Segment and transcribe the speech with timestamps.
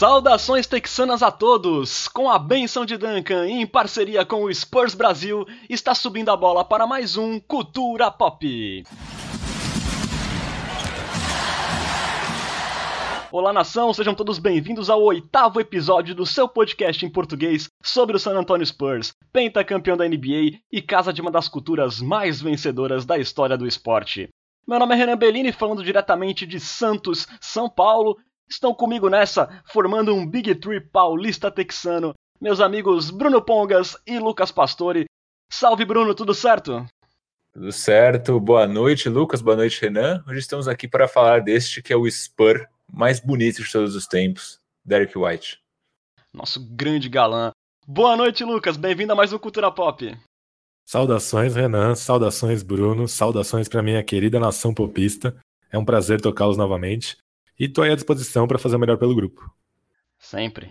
[0.00, 2.08] Saudações texanas a todos!
[2.08, 6.36] Com a benção de Duncan e em parceria com o Spurs Brasil, está subindo a
[6.38, 8.82] bola para mais um Cultura Pop.
[13.30, 18.18] Olá nação, sejam todos bem-vindos ao oitavo episódio do seu podcast em português sobre o
[18.18, 23.18] San Antonio Spurs, pentacampeão da NBA e casa de uma das culturas mais vencedoras da
[23.18, 24.30] história do esporte.
[24.66, 28.16] Meu nome é Renan Bellini, falando diretamente de Santos, São Paulo,
[28.50, 34.50] Estão comigo nessa, formando um Big Tree paulista texano, meus amigos Bruno Pongas e Lucas
[34.50, 35.04] Pastore.
[35.48, 36.84] Salve Bruno, tudo certo?
[37.52, 40.24] Tudo certo, boa noite Lucas, boa noite Renan.
[40.26, 44.08] Hoje estamos aqui para falar deste que é o Spur mais bonito de todos os
[44.08, 45.60] tempos, Derek White.
[46.34, 47.52] Nosso grande galã.
[47.86, 50.12] Boa noite Lucas, bem-vindo a mais um Cultura Pop.
[50.84, 55.36] Saudações Renan, saudações Bruno, saudações para minha querida nação popista.
[55.70, 57.16] É um prazer tocá-los novamente.
[57.60, 59.54] E tô aí à disposição para fazer o melhor pelo grupo.
[60.18, 60.70] Sempre.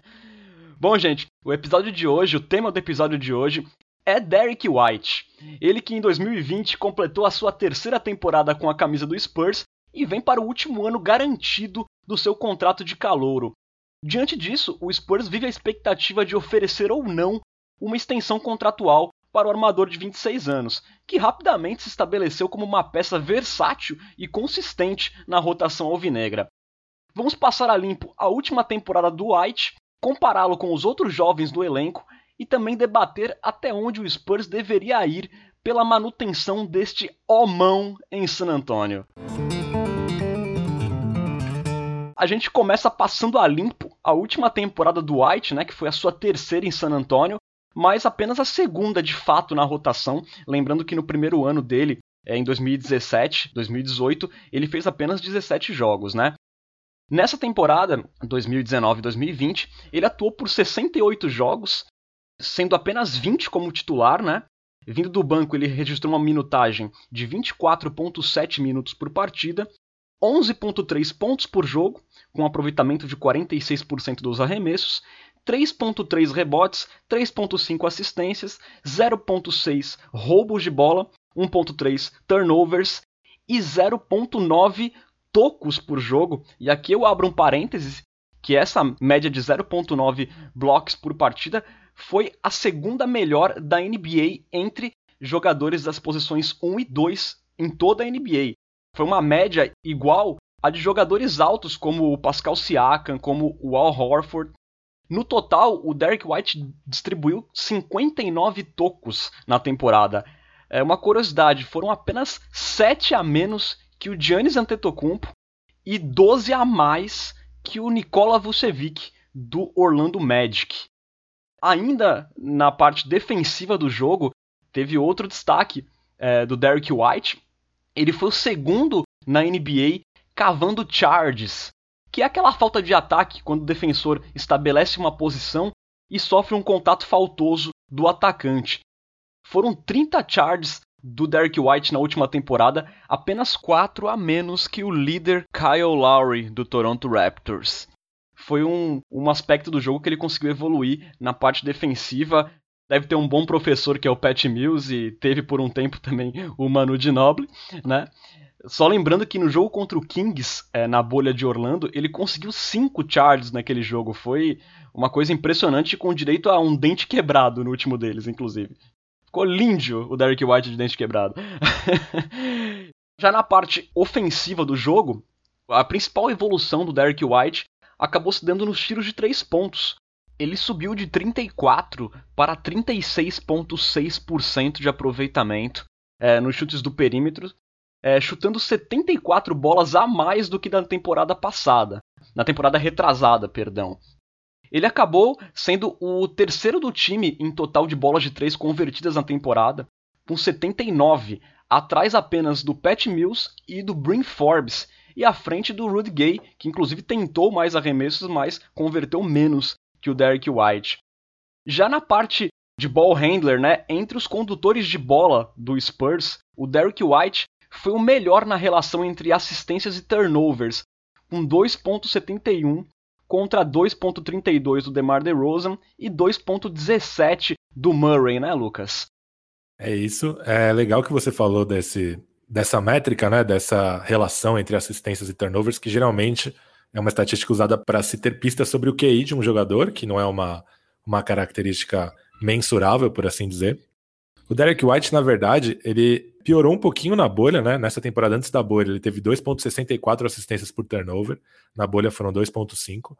[0.80, 3.66] Bom, gente, o episódio de hoje, o tema do episódio de hoje
[4.02, 5.26] é Derek White.
[5.60, 10.06] Ele que em 2020 completou a sua terceira temporada com a camisa do Spurs e
[10.06, 13.52] vem para o último ano garantido do seu contrato de calouro.
[14.02, 17.42] Diante disso, o Spurs vive a expectativa de oferecer ou não
[17.78, 22.82] uma extensão contratual para o armador de 26 anos, que rapidamente se estabeleceu como uma
[22.82, 26.48] peça versátil e consistente na rotação alvinegra.
[27.14, 31.62] Vamos passar a limpo a última temporada do White, compará-lo com os outros jovens do
[31.62, 32.02] elenco
[32.38, 35.30] e também debater até onde o Spurs deveria ir
[35.62, 39.04] pela manutenção deste homão em San Antonio.
[42.16, 45.92] A gente começa passando a limpo a última temporada do White, né, que foi a
[45.92, 47.36] sua terceira em San Antonio,
[47.76, 50.24] mas apenas a segunda de fato na rotação.
[50.48, 56.14] Lembrando que no primeiro ano dele, é, em 2017, 2018, ele fez apenas 17 jogos,
[56.14, 56.32] né?
[57.10, 61.84] Nessa temporada, 2019-2020, ele atuou por 68 jogos,
[62.40, 64.44] sendo apenas 20 como titular, né?
[64.86, 69.68] Vindo do banco, ele registrou uma minutagem de 24,7 minutos por partida,
[70.22, 75.02] 11,3 pontos por jogo, com aproveitamento de 46% dos arremessos,
[75.46, 83.02] 3.3 rebotes, 3.5 assistências, 0.6 roubos de bola, 1.3 turnovers
[83.48, 84.92] e 0.9
[85.32, 86.42] tocos por jogo.
[86.58, 88.02] E aqui eu abro um parênteses
[88.42, 91.64] que essa média de 0.9 blocos por partida
[91.94, 98.04] foi a segunda melhor da NBA entre jogadores das posições 1 e 2 em toda
[98.04, 98.54] a NBA.
[98.94, 103.92] Foi uma média igual a de jogadores altos como o Pascal Siakam, como o Al
[103.98, 104.52] Horford
[105.08, 110.24] no total, o Derek White distribuiu 59 tocos na temporada.
[110.68, 115.30] É uma curiosidade, foram apenas 7 a menos que o Giannis Antetokounmpo
[115.84, 120.86] e 12 a mais que o Nikola Vucevic do Orlando Magic.
[121.62, 124.30] Ainda na parte defensiva do jogo,
[124.72, 125.86] teve outro destaque
[126.18, 127.40] é, do Derek White.
[127.94, 130.00] Ele foi o segundo na NBA
[130.34, 131.70] cavando charges,
[132.16, 135.70] que é aquela falta de ataque quando o defensor estabelece uma posição
[136.10, 138.80] e sofre um contato faltoso do atacante.
[139.46, 144.90] Foram 30 charges do Derek White na última temporada, apenas 4 a menos que o
[144.90, 147.86] líder Kyle Lowry do Toronto Raptors.
[148.34, 152.50] Foi um, um aspecto do jogo que ele conseguiu evoluir na parte defensiva.
[152.88, 156.00] Deve ter um bom professor que é o Pat Mills e teve por um tempo
[156.00, 157.46] também o Manu Ginobili,
[157.84, 158.06] né?
[158.68, 162.50] Só lembrando que no jogo contra o Kings, é, na bolha de Orlando, ele conseguiu
[162.50, 164.12] cinco charges naquele jogo.
[164.12, 164.58] Foi
[164.92, 168.76] uma coisa impressionante, com direito a um dente quebrado no último deles, inclusive.
[169.24, 171.34] Ficou lindo o Derek White de dente quebrado.
[173.20, 175.22] Já na parte ofensiva do jogo,
[175.68, 177.66] a principal evolução do Derek White
[177.98, 179.96] acabou se dando nos tiros de três pontos.
[180.38, 185.84] Ele subiu de 34 para 36,6% de aproveitamento
[186.20, 187.50] é, nos chutes do perímetro,
[188.06, 191.98] é, chutando 74 bolas a mais do que na temporada passada.
[192.36, 193.98] Na temporada retrasada, perdão.
[194.70, 199.24] Ele acabou sendo o terceiro do time em total de bolas de três convertidas na
[199.24, 199.88] temporada,
[200.24, 205.88] com 79, atrás apenas do Pat Mills e do Bryn Forbes, e à frente do
[205.88, 210.98] Rudy Gay, que inclusive tentou mais arremessos, mas converteu menos que o Derek White.
[211.66, 216.68] Já na parte de ball handler, né, entre os condutores de bola do Spurs, o
[216.68, 220.84] Derek White foi o melhor na relação entre assistências e turnovers,
[221.28, 222.84] com 2.71
[223.26, 229.06] contra 2.32 do DeMar DeRozan e 2.17 do Murray, né, Lucas?
[229.78, 230.38] É isso.
[230.44, 232.18] É legal que você falou desse,
[232.48, 236.54] dessa métrica, né, dessa relação entre assistências e turnovers, que geralmente
[236.94, 240.06] é uma estatística usada para se ter pistas sobre o QI de um jogador, que
[240.06, 240.64] não é uma,
[241.06, 243.78] uma característica mensurável, por assim dizer.
[244.48, 247.76] O Derek White, na verdade, ele piorou um pouquinho na bolha, né?
[247.76, 251.40] Nessa temporada antes da bolha, ele teve 2,64 assistências por turnover.
[251.74, 253.16] Na bolha foram 2,5.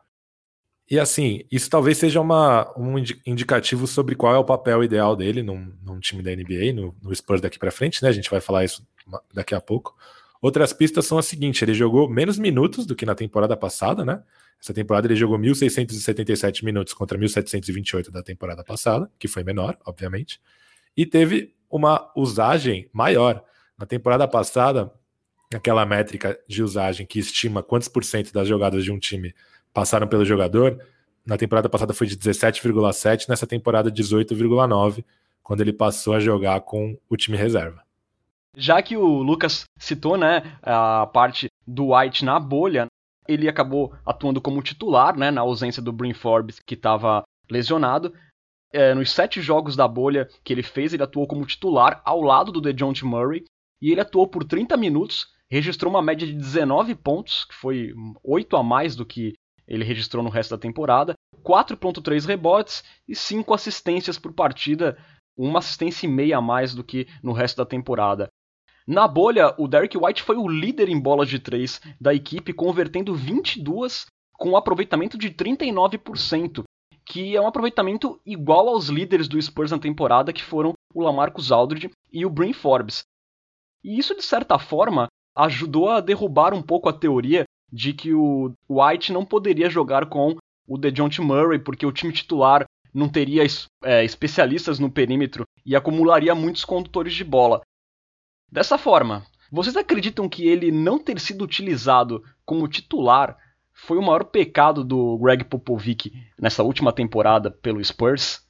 [0.88, 2.96] E assim, isso talvez seja uma, um
[3.26, 7.12] indicativo sobre qual é o papel ideal dele num, num time da NBA, no, no
[7.12, 8.08] Spurs daqui para frente, né?
[8.08, 8.86] A gente vai falar isso
[9.34, 9.96] daqui a pouco.
[10.40, 14.22] Outras pistas são as seguintes: ele jogou menos minutos do que na temporada passada, né?
[14.62, 20.40] Essa temporada ele jogou 1.677 minutos contra 1.728 da temporada passada, que foi menor, obviamente.
[20.96, 23.42] E teve uma usagem maior.
[23.78, 24.92] Na temporada passada,
[25.54, 29.34] aquela métrica de usagem que estima quantos por cento das jogadas de um time
[29.72, 30.80] passaram pelo jogador,
[31.26, 35.04] na temporada passada foi de 17,7, nessa temporada 18,9,
[35.42, 37.82] quando ele passou a jogar com o time reserva.
[38.56, 42.86] Já que o Lucas citou, né, a parte do White na bolha,
[43.26, 48.14] ele acabou atuando como titular, né, na ausência do Brin Forbes, que estava lesionado.
[48.76, 52.52] É, nos sete jogos da bolha que ele fez, ele atuou como titular ao lado
[52.52, 53.42] do DeJounte Murray,
[53.80, 58.54] e ele atuou por 30 minutos, registrou uma média de 19 pontos, que foi 8
[58.54, 59.32] a mais do que
[59.66, 64.98] ele registrou no resto da temporada, 4.3 rebotes e 5 assistências por partida,
[65.34, 68.28] uma assistência e meia a mais do que no resto da temporada.
[68.86, 73.14] Na bolha, o Derek White foi o líder em bolas de 3 da equipe, convertendo
[73.14, 76.62] 22 com um aproveitamento de 39%,
[77.06, 81.52] que é um aproveitamento igual aos líderes do Spurs na temporada, que foram o Lamarcus
[81.52, 83.04] Aldridge e o Bryn Forbes.
[83.84, 88.52] E isso, de certa forma, ajudou a derrubar um pouco a teoria de que o
[88.68, 90.36] White não poderia jogar com
[90.66, 93.44] o DeJounte Murray, porque o time titular não teria
[93.84, 97.60] é, especialistas no perímetro e acumularia muitos condutores de bola.
[98.50, 103.36] Dessa forma, vocês acreditam que ele não ter sido utilizado como titular
[103.78, 108.40] foi o maior pecado do Greg Popovich nessa última temporada pelo Spurs?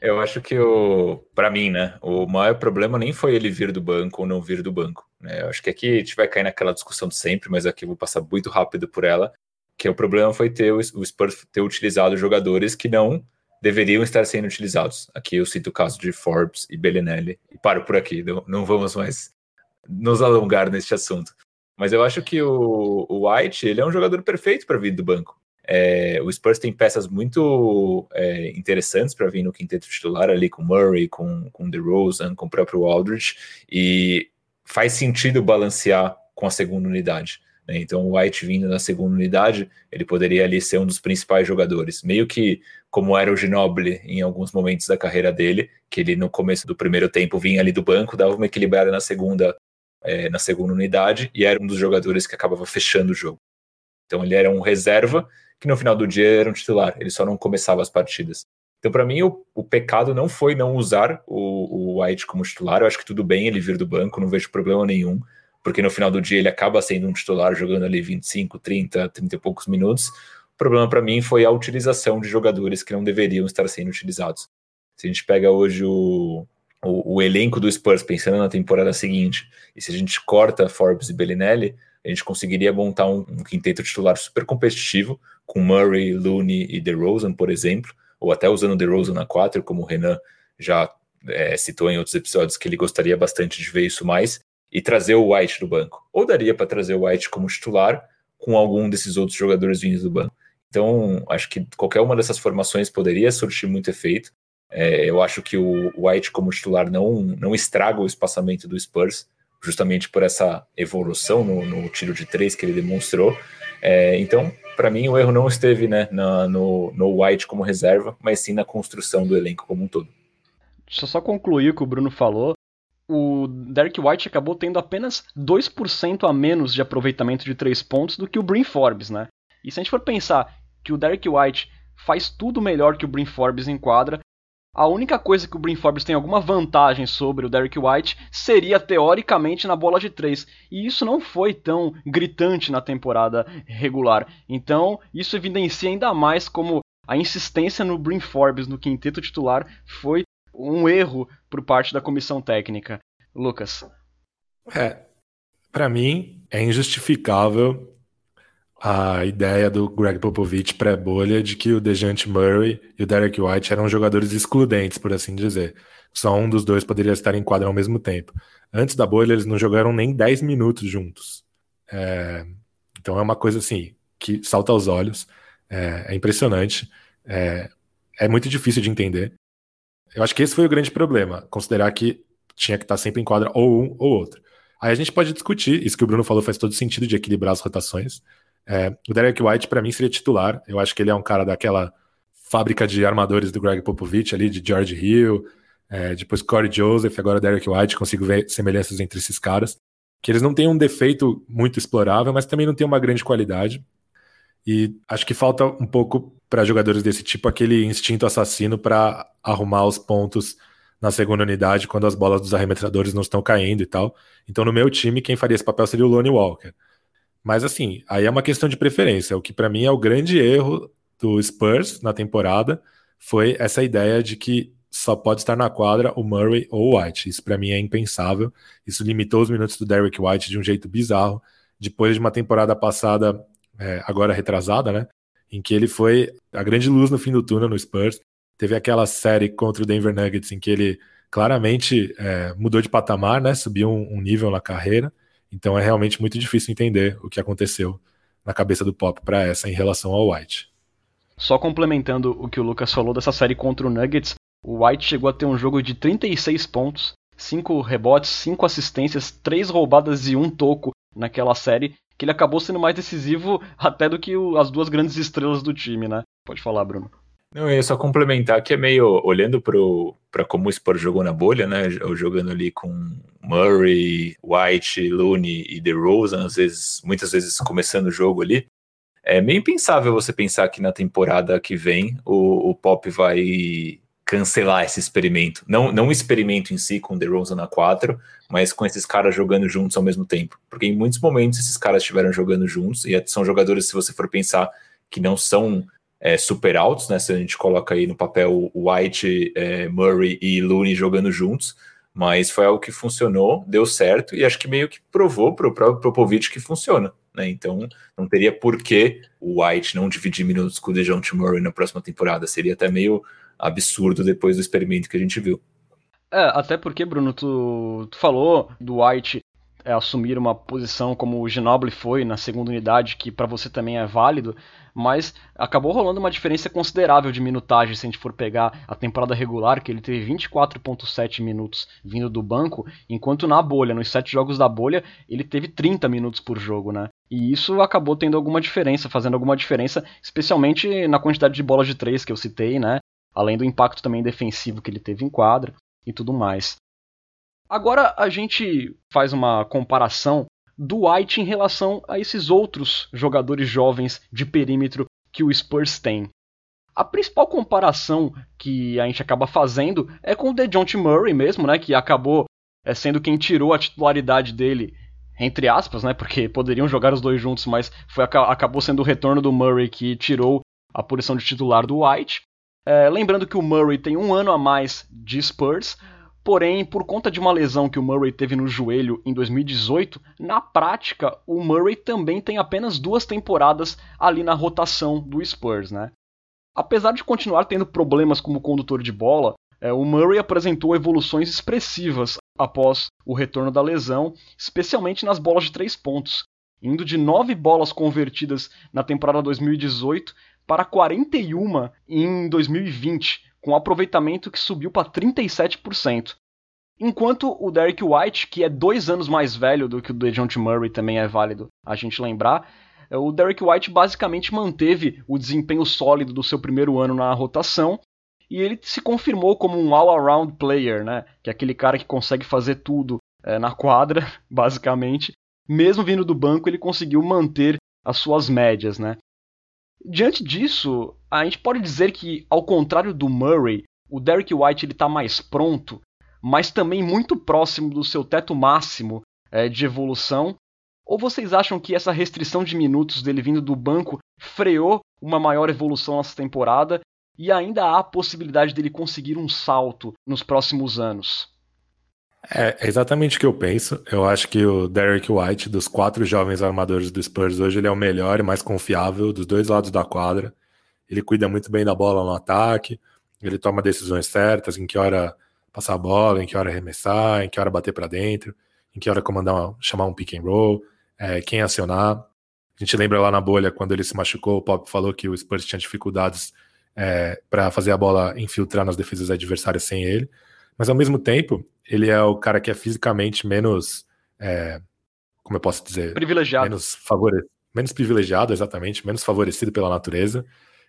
[0.00, 3.80] Eu acho que o, para mim, né, o maior problema nem foi ele vir do
[3.80, 5.04] banco ou não vir do banco.
[5.20, 5.42] Né?
[5.42, 7.88] Eu acho que aqui a gente vai cair naquela discussão de sempre, mas aqui eu
[7.88, 9.32] vou passar muito rápido por ela.
[9.76, 13.24] Que o problema foi ter o, o Spurs ter utilizado jogadores que não
[13.60, 15.10] deveriam estar sendo utilizados.
[15.12, 17.40] Aqui eu cito o caso de Forbes e Bellinelli.
[17.50, 19.34] E paro por aqui, não, não vamos mais
[19.88, 21.34] nos alongar neste assunto.
[21.76, 25.04] Mas eu acho que o, o White ele é um jogador perfeito para vir do
[25.04, 25.38] banco.
[25.68, 30.62] É, o Spurs tem peças muito é, interessantes para vir no quinteto titular ali com
[30.62, 33.36] Murray, com, com DeRozan, com o próprio Aldridge,
[33.70, 34.30] e
[34.64, 37.40] faz sentido balancear com a segunda unidade.
[37.66, 37.78] Né?
[37.78, 42.02] Então, o White vindo na segunda unidade, ele poderia ali ser um dos principais jogadores,
[42.02, 46.30] meio que como era o Ginobili em alguns momentos da carreira dele, que ele no
[46.30, 49.56] começo do primeiro tempo vinha ali do banco, dava uma equilibrada na segunda,
[50.02, 53.40] é, na segunda unidade e era um dos jogadores que acabava fechando o jogo.
[54.06, 55.28] Então, ele era um reserva
[55.60, 58.46] que no final do dia era um titular, ele só não começava as partidas.
[58.78, 62.82] Então, para mim, o, o, pecado não foi não usar o, o White como titular.
[62.82, 65.20] Eu acho que tudo bem ele vir do banco, não vejo problema nenhum,
[65.62, 69.34] porque no final do dia ele acaba sendo um titular jogando ali 25, 30, 30
[69.34, 70.08] e poucos minutos.
[70.08, 74.48] O problema para mim foi a utilização de jogadores que não deveriam estar sendo utilizados.
[74.96, 76.46] Se a gente pega hoje o,
[76.86, 81.08] o, o elenco do Spurs pensando na temporada seguinte, e se a gente corta Forbes
[81.08, 81.74] e Bellinelli,
[82.04, 87.32] a gente conseguiria montar um, um quinteto titular super competitivo, com Murray, Looney e DeRozan,
[87.32, 90.18] por exemplo, ou até usando DeRozan na 4, como o Renan
[90.58, 90.90] já
[91.28, 94.40] é, citou em outros episódios que ele gostaria bastante de ver isso mais,
[94.70, 96.06] e trazer o White do banco.
[96.12, 98.04] Ou daria para trazer o White como titular
[98.38, 100.34] com algum desses outros jogadores vindos do banco.
[100.68, 104.32] Então, acho que qualquer uma dessas formações poderia surtir muito efeito.
[104.70, 109.28] É, eu acho que o White como titular não, não estraga o espaçamento do Spurs,
[109.62, 113.36] justamente por essa evolução no, no tiro de três que ele demonstrou.
[113.80, 118.16] É, então, para mim, o erro não esteve né, na, no, no White como reserva,
[118.20, 120.08] mas sim na construção do elenco como um todo.
[120.86, 122.54] Deixa eu só concluir o que o Bruno falou.
[123.08, 128.26] O Derek White acabou tendo apenas 2% a menos de aproveitamento de três pontos do
[128.26, 129.28] que o Brin Forbes, né?
[129.64, 131.70] E se a gente for pensar que o Derek White
[132.04, 134.20] faz tudo melhor que o Brin Forbes em quadra,
[134.76, 138.78] a única coisa que o Brin Forbes tem alguma vantagem sobre o Derek White seria
[138.78, 140.46] teoricamente na bola de três.
[140.70, 144.28] E isso não foi tão gritante na temporada regular.
[144.46, 150.24] Então, isso evidencia ainda mais como a insistência no Brin Forbes no quinteto titular foi
[150.54, 152.98] um erro por parte da comissão técnica.
[153.34, 153.82] Lucas.
[154.74, 155.06] É,
[155.72, 157.95] para mim é injustificável
[158.88, 163.72] a ideia do Greg Popovich pré-bolha de que o Dejante Murray e o Derek White
[163.72, 165.74] eram jogadores excludentes, por assim dizer.
[166.14, 168.32] Só um dos dois poderia estar em quadra ao mesmo tempo.
[168.72, 171.44] Antes da bolha, eles não jogaram nem 10 minutos juntos.
[171.90, 172.46] É...
[173.00, 175.26] Então é uma coisa assim, que salta aos olhos.
[175.68, 176.88] É, é impressionante.
[177.24, 177.68] É,
[178.20, 179.32] é muito difícil de entender.
[180.14, 182.24] Eu acho que esse foi o grande problema, considerar que
[182.54, 184.40] tinha que estar sempre em quadra ou um ou outro.
[184.80, 187.52] Aí a gente pode discutir, isso que o Bruno falou faz todo sentido de equilibrar
[187.52, 188.22] as rotações.
[188.66, 190.60] É, o Derek White, para mim, seria titular.
[190.66, 191.92] Eu acho que ele é um cara daquela
[192.48, 195.44] fábrica de armadores do Greg Popovich ali, de George Hill,
[195.88, 199.78] é, depois Corey Joseph, agora Derek White, consigo ver semelhanças entre esses caras.
[200.22, 203.84] Que eles não têm um defeito muito explorável, mas também não têm uma grande qualidade.
[204.66, 209.84] E acho que falta um pouco para jogadores desse tipo aquele instinto assassino para arrumar
[209.86, 210.56] os pontos
[211.00, 214.14] na segunda unidade quando as bolas dos arremessadores não estão caindo e tal.
[214.48, 216.72] Então, no meu time, quem faria esse papel seria o Lonnie Walker.
[217.46, 219.36] Mas, assim, aí é uma questão de preferência.
[219.36, 222.82] O que para mim é o grande erro do Spurs na temporada
[223.20, 227.28] foi essa ideia de que só pode estar na quadra o Murray ou o White.
[227.28, 228.52] Isso para mim é impensável.
[228.84, 231.40] Isso limitou os minutos do Derrick White de um jeito bizarro.
[231.78, 233.40] Depois de uma temporada passada,
[233.78, 235.06] é, agora retrasada, né?
[235.48, 238.18] Em que ele foi a grande luz no fim do túnel no Spurs.
[238.58, 240.98] Teve aquela série contra o Denver Nuggets em que ele
[241.30, 243.54] claramente é, mudou de patamar, né?
[243.54, 245.12] Subiu um, um nível na carreira.
[245.50, 248.00] Então é realmente muito difícil entender o que aconteceu
[248.44, 250.70] na cabeça do Pop para essa em relação ao White.
[251.36, 254.34] Só complementando o que o Lucas falou dessa série contra o Nuggets,
[254.64, 259.68] o White chegou a ter um jogo de 36 pontos, 5 rebotes, 5 assistências, 3
[259.68, 264.36] roubadas e 1 toco naquela série, que ele acabou sendo mais decisivo até do que
[264.36, 266.22] o, as duas grandes estrelas do time, né?
[266.46, 267.10] Pode falar, Bruno.
[267.56, 271.32] Não, eu ia só complementar que é meio olhando para como o Spurs jogou na
[271.32, 271.88] bolha, né?
[271.88, 278.42] Jogando ali com Murray, White, Looney e DeRozan, às vezes, muitas vezes começando o jogo
[278.42, 278.66] ali.
[279.24, 284.84] É meio impensável você pensar que na temporada que vem o, o Pop vai cancelar
[284.84, 285.64] esse experimento.
[285.66, 288.20] Não, não o experimento em si com DeRozan na 4,
[288.50, 290.60] mas com esses caras jogando juntos ao mesmo tempo.
[290.68, 294.28] Porque em muitos momentos esses caras estiveram jogando juntos, e são jogadores, se você for
[294.28, 294.70] pensar,
[295.10, 295.86] que não são
[296.26, 297.20] é, super altos, né?
[297.20, 301.76] Se a gente coloca aí no papel White, é, Murray e Looney jogando juntos,
[302.12, 305.72] mas foi algo que funcionou, deu certo, e acho que meio que provou para o
[305.72, 307.12] próprio Popovich que funciona.
[307.32, 307.48] Né?
[307.48, 311.70] Então não teria por que o White não dividir minutos com o DeJounte Murray na
[311.70, 312.44] próxima temporada.
[312.48, 313.22] Seria até meio
[313.56, 315.60] absurdo depois do experimento que a gente viu.
[316.32, 319.42] É, até porque, Bruno, tu, tu falou do White
[319.86, 323.98] é, assumir uma posição como o Ginobili foi na segunda unidade, que para você também
[323.98, 324.54] é válido,
[324.94, 329.34] mas acabou rolando uma diferença considerável de minutagem se a gente for pegar a temporada
[329.34, 334.58] regular, que ele teve 24.7 minutos vindo do banco, enquanto na bolha, nos sete jogos
[334.58, 337.08] da bolha, ele teve 30 minutos por jogo, né?
[337.30, 341.94] E isso acabou tendo alguma diferença, fazendo alguma diferença, especialmente na quantidade de bolas de
[341.94, 342.98] três que eu citei, né?
[343.36, 345.74] além do impacto também defensivo que ele teve em quadra
[346.06, 346.76] e tudo mais.
[347.68, 350.46] Agora a gente faz uma comparação
[350.78, 356.28] do White em relação a esses outros jogadores jovens de perímetro que o Spurs tem.
[356.94, 361.78] A principal comparação que a gente acaba fazendo é com o DeJounte Murray mesmo, né,
[361.78, 362.46] que acabou
[362.84, 364.94] é, sendo quem tirou a titularidade dele,
[365.38, 369.42] entre aspas, né, porque poderiam jogar os dois juntos, mas foi, acabou sendo o retorno
[369.42, 370.60] do Murray que tirou
[370.94, 372.42] a posição de titular do White.
[372.86, 375.98] É, lembrando que o Murray tem um ano a mais de Spurs,
[376.46, 380.60] porém, por conta de uma lesão que o Murray teve no joelho em 2018, na
[380.60, 386.12] prática, o Murray também tem apenas duas temporadas ali na rotação do Spurs, né?
[386.72, 392.36] Apesar de continuar tendo problemas como condutor de bola, é, o Murray apresentou evoluções expressivas
[392.56, 396.44] após o retorno da lesão, especialmente nas bolas de três pontos,
[396.80, 400.32] indo de nove bolas convertidas na temporada 2018
[400.66, 406.34] para 41 em 2020, com um aproveitamento que subiu para 37%.
[406.98, 410.88] Enquanto o Derek White, que é dois anos mais velho do que o DeJounte Murray,
[410.88, 412.70] também é válido a gente lembrar,
[413.10, 418.00] é, o Derek White basicamente manteve o desempenho sólido do seu primeiro ano na rotação
[418.50, 421.24] e ele se confirmou como um all-around player, né?
[421.42, 425.32] Que é aquele cara que consegue fazer tudo é, na quadra, basicamente.
[425.68, 429.16] Mesmo vindo do banco, ele conseguiu manter as suas médias, né?
[430.04, 435.08] Diante disso, a gente pode dizer que, ao contrário do Murray, o Derek White está
[435.08, 436.00] mais pronto,
[436.42, 440.54] mas também muito próximo do seu teto máximo é, de evolução.
[441.04, 445.70] Ou vocês acham que essa restrição de minutos dele vindo do banco freou uma maior
[445.70, 447.00] evolução nessa temporada
[447.38, 451.48] e ainda há a possibilidade dele conseguir um salto nos próximos anos?
[452.54, 454.02] É, é exatamente o que eu penso.
[454.10, 457.90] Eu acho que o Derek White, dos quatro jovens armadores do Spurs, hoje ele é
[457.90, 460.54] o melhor e mais confiável dos dois lados da quadra.
[461.08, 463.00] Ele cuida muito bem da bola no ataque,
[463.42, 465.34] ele toma decisões certas, em que hora
[465.72, 468.54] passar a bola, em que hora arremessar, em que hora bater para dentro,
[468.94, 470.82] em que hora comandar, chamar um pick and roll,
[471.18, 472.16] é, quem acionar.
[472.16, 475.36] A gente lembra lá na bolha, quando ele se machucou, o Pop falou que o
[475.36, 476.52] Spurs tinha dificuldades
[476.94, 480.28] é, para fazer a bola infiltrar nas defesas adversárias sem ele.
[480.78, 484.04] Mas ao mesmo tempo, ele é o cara que é fisicamente menos.
[484.38, 484.80] É,
[485.42, 486.14] como eu posso dizer?
[486.14, 486.64] Privilegiado.
[486.64, 487.42] Menos, favore...
[487.74, 490.44] menos privilegiado, exatamente, menos favorecido pela natureza.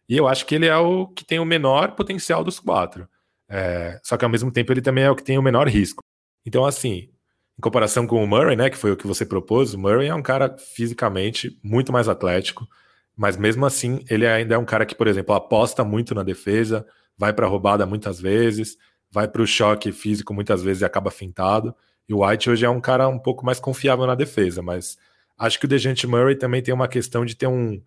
[0.09, 3.07] E eu acho que ele é o que tem o menor potencial dos quatro.
[3.49, 6.03] É, só que ao mesmo tempo ele também é o que tem o menor risco.
[6.45, 7.09] Então, assim,
[7.57, 10.15] em comparação com o Murray, né, que foi o que você propôs, o Murray é
[10.15, 12.67] um cara fisicamente muito mais atlético,
[13.15, 16.85] mas mesmo assim ele ainda é um cara que, por exemplo, aposta muito na defesa,
[17.17, 18.77] vai para a roubada muitas vezes,
[19.11, 21.75] vai para o choque físico muitas vezes e acaba fintado.
[22.07, 24.97] E o White hoje é um cara um pouco mais confiável na defesa, mas
[25.37, 27.81] acho que o Dejante Murray também tem uma questão de ter um,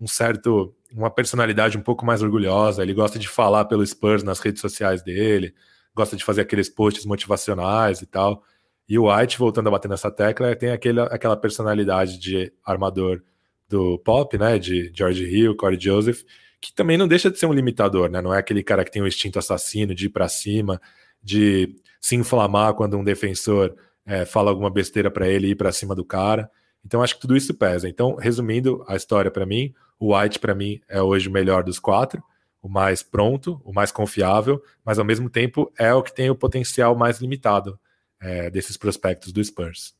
[0.00, 2.82] um certo, uma personalidade um pouco mais orgulhosa.
[2.82, 5.54] Ele gosta de falar pelo Spurs nas redes sociais dele,
[5.94, 8.42] gosta de fazer aqueles posts motivacionais e tal.
[8.88, 13.20] E o White, voltando a bater nessa tecla, tem aquele, aquela personalidade de armador
[13.68, 14.58] do pop, né?
[14.58, 16.22] De George Hill, Corey Joseph,
[16.60, 18.20] que também não deixa de ser um limitador, né?
[18.20, 20.80] Não é aquele cara que tem um instinto assassino de ir para cima,
[21.22, 25.94] de se inflamar quando um defensor é, fala alguma besteira para ele ir para cima
[25.94, 26.50] do cara.
[26.84, 27.88] Então acho que tudo isso pesa.
[27.88, 31.78] Então, resumindo a história para mim, o White para mim é hoje o melhor dos
[31.78, 32.22] quatro,
[32.62, 36.36] o mais pronto, o mais confiável, mas ao mesmo tempo é o que tem o
[36.36, 37.78] potencial mais limitado
[38.20, 39.94] é, desses prospectos do Spurs.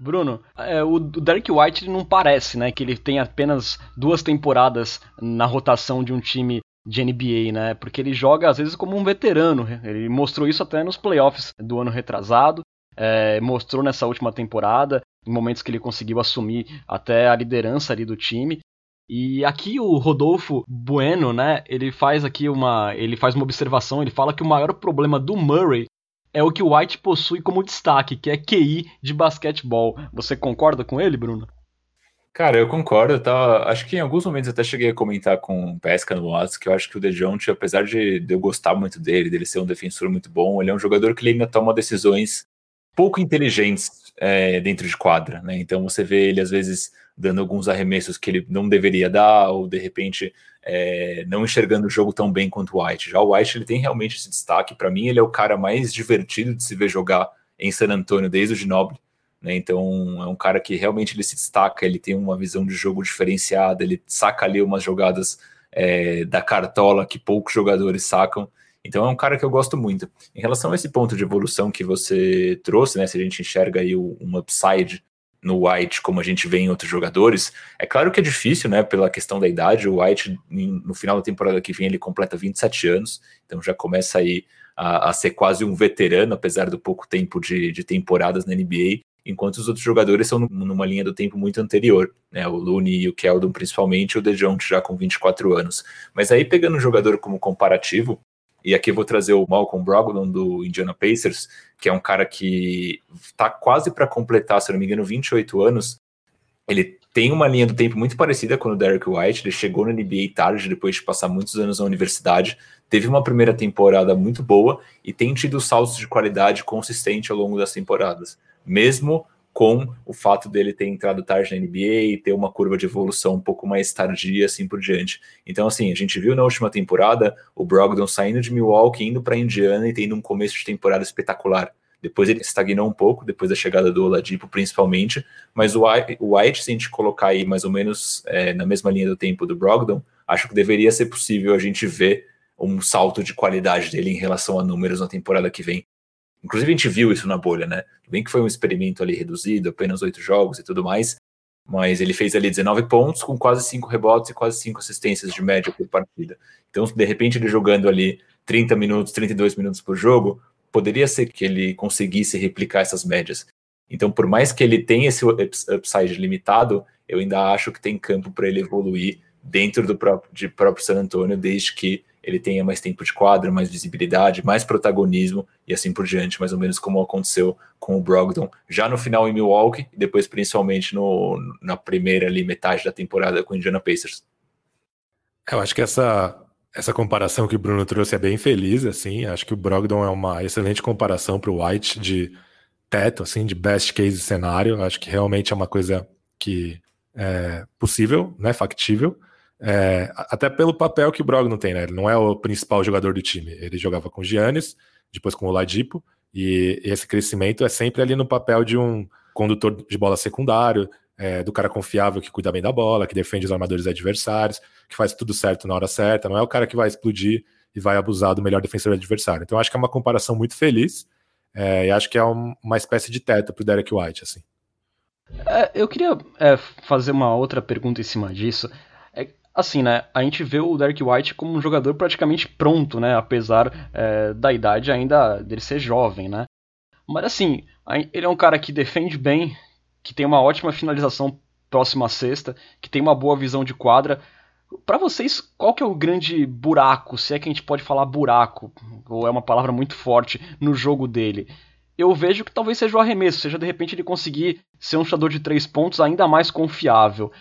[0.00, 5.44] Bruno, é, o Derek White não parece, né, que ele tem apenas duas temporadas na
[5.44, 7.74] rotação de um time de NBA, né?
[7.74, 9.66] Porque ele joga às vezes como um veterano.
[9.84, 12.62] Ele mostrou isso até nos playoffs do ano retrasado,
[12.96, 18.06] é, mostrou nessa última temporada, em momentos que ele conseguiu assumir até a liderança ali
[18.06, 18.60] do time.
[19.08, 21.62] E aqui o Rodolfo Bueno, né?
[21.66, 24.00] Ele faz aqui uma, ele faz uma observação.
[24.00, 25.86] Ele fala que o maior problema do Murray
[26.32, 29.98] é o que o White possui como destaque, que é QI de basquetebol.
[30.12, 31.48] Você concorda com ele, Bruno?
[32.32, 33.14] Cara, eu concordo.
[33.14, 36.60] Eu acho que em alguns momentos até cheguei a comentar com o Pesca no WhatsApp
[36.60, 39.58] que eu acho que o DeJounte, apesar de, de eu gostar muito dele, dele ser
[39.58, 42.46] um defensor muito bom, ele é um jogador que ele ainda toma decisões
[42.94, 45.58] pouco inteligentes é, dentro de quadra, né?
[45.58, 49.66] Então você vê ele às vezes dando alguns arremessos que ele não deveria dar, ou
[49.66, 53.10] de repente é, não enxergando o jogo tão bem quanto o White.
[53.10, 54.74] Já o White ele tem realmente esse destaque.
[54.74, 57.28] Para mim, ele é o cara mais divertido de se ver jogar
[57.58, 59.00] em San Antonio desde o Ginobili.
[59.40, 59.56] Né?
[59.56, 63.02] Então é um cara que realmente ele se destaca, ele tem uma visão de jogo
[63.02, 65.38] diferenciada, ele saca ali umas jogadas
[65.72, 68.48] é, da cartola que poucos jogadores sacam.
[68.88, 70.10] Então é um cara que eu gosto muito.
[70.34, 73.06] Em relação a esse ponto de evolução que você trouxe, né?
[73.06, 75.04] Se a gente enxerga aí um upside
[75.42, 77.52] no White como a gente vê em outros jogadores.
[77.78, 79.88] É claro que é difícil, né, pela questão da idade.
[79.88, 84.18] O White, no final da temporada que vem, ele completa 27 anos, então já começa
[84.18, 84.44] aí
[84.76, 89.00] a, a ser quase um veterano, apesar do pouco tempo de, de, temporadas na NBA,
[89.24, 93.08] enquanto os outros jogadores são numa linha do tempo muito anterior, né, o Looney e
[93.08, 95.84] o Keldon principalmente, o DeJounte já com 24 anos.
[96.14, 98.20] Mas aí, pegando um jogador como comparativo,
[98.68, 101.48] e aqui eu vou trazer o Malcolm Brogdon do Indiana Pacers,
[101.80, 105.98] que é um cara que está quase para completar, se não me engano, 28 anos.
[106.68, 109.40] Ele tem uma linha do tempo muito parecida com o Derek White.
[109.42, 112.58] Ele chegou na NBA tarde, depois de passar muitos anos na universidade.
[112.90, 117.56] Teve uma primeira temporada muito boa e tem tido saltos de qualidade consistente ao longo
[117.56, 118.36] das temporadas.
[118.66, 122.86] Mesmo com o fato dele ter entrado tarde na NBA e ter uma curva de
[122.86, 125.20] evolução um pouco mais tardia, assim por diante.
[125.46, 129.36] Então, assim, a gente viu na última temporada o Brogdon saindo de Milwaukee, indo para
[129.36, 131.72] Indiana e tendo um começo de temporada espetacular.
[132.00, 135.24] Depois ele estagnou um pouco, depois da chegada do Oladipo, principalmente.
[135.52, 139.08] Mas o White, se a gente colocar aí mais ou menos é, na mesma linha
[139.08, 142.26] do tempo do Brogdon, acho que deveria ser possível a gente ver
[142.58, 145.84] um salto de qualidade dele em relação a números na temporada que vem.
[146.42, 147.84] Inclusive a gente viu isso na bolha, né?
[148.08, 151.16] Bem que foi um experimento ali reduzido, apenas oito jogos e tudo mais,
[151.66, 155.42] mas ele fez ali 19 pontos com quase cinco rebotes e quase cinco assistências de
[155.42, 156.38] média por partida.
[156.70, 160.40] Então, de repente, ele jogando ali 30 minutos, 32 minutos por jogo,
[160.72, 163.46] poderia ser que ele conseguisse replicar essas médias.
[163.90, 168.30] Então, por mais que ele tenha esse upside limitado, eu ainda acho que tem campo
[168.30, 172.80] para ele evoluir dentro do próprio, de próprio San Antonio, desde que ele tenha mais
[172.80, 177.00] tempo de quadro, mais visibilidade, mais protagonismo e assim por diante, mais ou menos como
[177.00, 182.26] aconteceu com o Brogdon já no final em Milwaukee e depois principalmente no, na primeira
[182.26, 184.22] ali metade da temporada com o Indiana Pacers.
[185.50, 189.24] Eu acho que essa essa comparação que o Bruno trouxe é bem feliz, assim.
[189.24, 192.30] Acho que o Brogdon é uma excelente comparação para o White de
[192.90, 194.82] teto, assim, de best case cenário.
[194.82, 196.06] Acho que realmente é uma coisa
[196.38, 196.80] que
[197.16, 199.18] é possível, né, factível.
[199.60, 201.84] É, até pelo papel que o Brogdon tem, né?
[201.84, 203.50] Ele não é o principal jogador do time.
[203.52, 204.76] Ele jogava com o Giannis,
[205.12, 209.84] depois com o Ladipo, e esse crescimento é sempre ali no papel de um condutor
[209.88, 213.52] de bola secundário, é, do cara confiável que cuida bem da bola, que defende os
[213.52, 216.86] armadores adversários, que faz tudo certo na hora certa, não é o cara que vai
[216.86, 217.44] explodir
[217.74, 219.42] e vai abusar do melhor defensor adversário.
[219.42, 221.06] Então acho que é uma comparação muito feliz
[221.54, 224.40] é, e acho que é um, uma espécie de teto pro Derek White, assim.
[225.46, 228.70] É, eu queria é, fazer uma outra pergunta em cima disso.
[229.58, 230.04] Assim, né?
[230.14, 233.16] A gente vê o Derek White como um jogador praticamente pronto, né?
[233.16, 236.44] Apesar é, da idade ainda dele ser jovem, né?
[237.08, 237.64] Mas assim,
[238.12, 239.56] ele é um cara que defende bem,
[240.00, 244.20] que tem uma ótima finalização próxima à sexta, que tem uma boa visão de quadra.
[244.86, 248.06] Para vocês, qual que é o grande buraco, se é que a gente pode falar
[248.06, 248.72] buraco,
[249.08, 251.48] ou é uma palavra muito forte, no jogo dele?
[251.96, 255.30] Eu vejo que talvez seja o arremesso, seja de repente ele conseguir ser um chutador
[255.30, 257.32] de três pontos ainda mais confiável.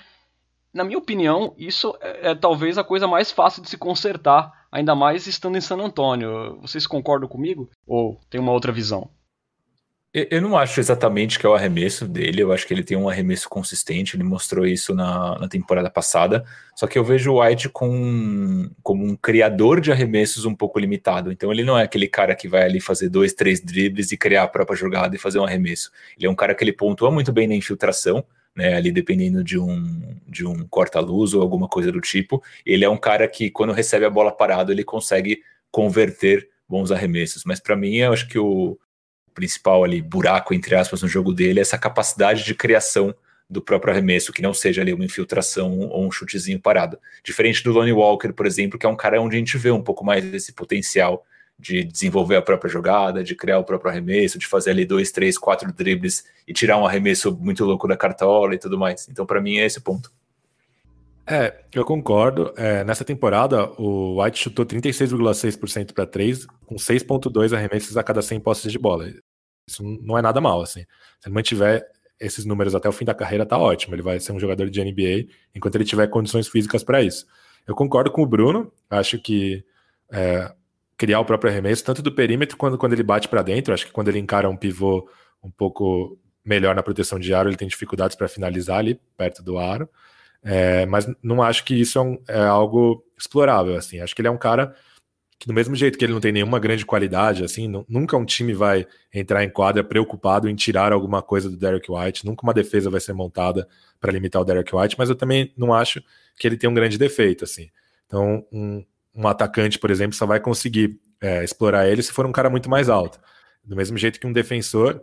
[0.74, 4.96] Na minha opinião, isso é, é talvez a coisa mais fácil de se consertar, ainda
[4.96, 6.60] mais estando em San Antônio.
[6.62, 7.70] Vocês concordam comigo?
[7.86, 9.10] Ou tem uma outra visão?
[10.14, 13.08] Eu não acho exatamente que é o arremesso dele, eu acho que ele tem um
[13.08, 16.44] arremesso consistente, ele mostrou isso na, na temporada passada,
[16.76, 21.32] só que eu vejo o White com, como um criador de arremessos um pouco limitado,
[21.32, 24.44] então ele não é aquele cara que vai ali fazer dois, três dribles e criar
[24.44, 25.92] a própria jogada e fazer um arremesso.
[26.18, 28.26] Ele é um cara que ele pontua muito bem na infiltração,
[28.58, 32.90] né, ali dependendo de um, de um corta-luz ou alguma coisa do tipo, ele é
[32.90, 37.76] um cara que quando recebe a bola parado ele consegue converter bons arremessos, mas para
[37.76, 38.76] mim eu acho que o
[39.32, 43.14] principal ali buraco, entre aspas, no jogo dele é essa capacidade de criação
[43.48, 47.00] do próprio arremesso, que não seja ali uma infiltração ou um chutezinho parado.
[47.24, 49.84] Diferente do Lonnie Walker, por exemplo, que é um cara onde a gente vê um
[49.84, 51.24] pouco mais desse potencial
[51.60, 55.38] de desenvolver a própria jogada, de criar o próprio arremesso, de fazer ali dois, três,
[55.38, 59.08] quatro dribles e tirar um arremesso muito louco da cartola e tudo mais.
[59.10, 60.12] Então, para mim, é esse o ponto.
[61.30, 62.54] É, eu concordo.
[62.56, 68.40] É, nessa temporada, o White chutou 36,6% para 3, com 6,2 arremessos a cada 100
[68.40, 69.10] posses de bola.
[69.68, 70.86] Isso não é nada mal, assim.
[71.20, 71.86] Se ele mantiver
[72.20, 73.94] esses números até o fim da carreira, tá ótimo.
[73.94, 77.26] Ele vai ser um jogador de NBA enquanto ele tiver condições físicas para isso.
[77.68, 78.72] Eu concordo com o Bruno.
[78.90, 79.66] Acho que
[80.10, 80.50] é,
[80.98, 83.74] criar o próprio arremesso, tanto do perímetro quanto quando ele bate para dentro.
[83.74, 85.08] Acho que quando ele encara um pivô
[85.44, 89.58] um pouco melhor na proteção de aro, ele tem dificuldades para finalizar ali perto do
[89.58, 89.88] aro.
[90.44, 94.00] É, mas não acho que isso é, um, é, algo explorável, assim.
[94.00, 94.74] Acho que ele é um cara
[95.40, 98.54] que do mesmo jeito que ele não tem nenhuma grande qualidade, assim, nunca um time
[98.54, 102.90] vai entrar em quadra preocupado em tirar alguma coisa do Derek White, nunca uma defesa
[102.90, 103.68] vai ser montada
[104.00, 106.02] para limitar o Derek White, mas eu também não acho
[106.36, 107.70] que ele tem um grande defeito, assim.
[108.08, 108.84] Então, um,
[109.18, 112.70] um atacante, por exemplo, só vai conseguir é, explorar ele se for um cara muito
[112.70, 113.20] mais alto.
[113.64, 115.02] Do mesmo jeito que um defensor,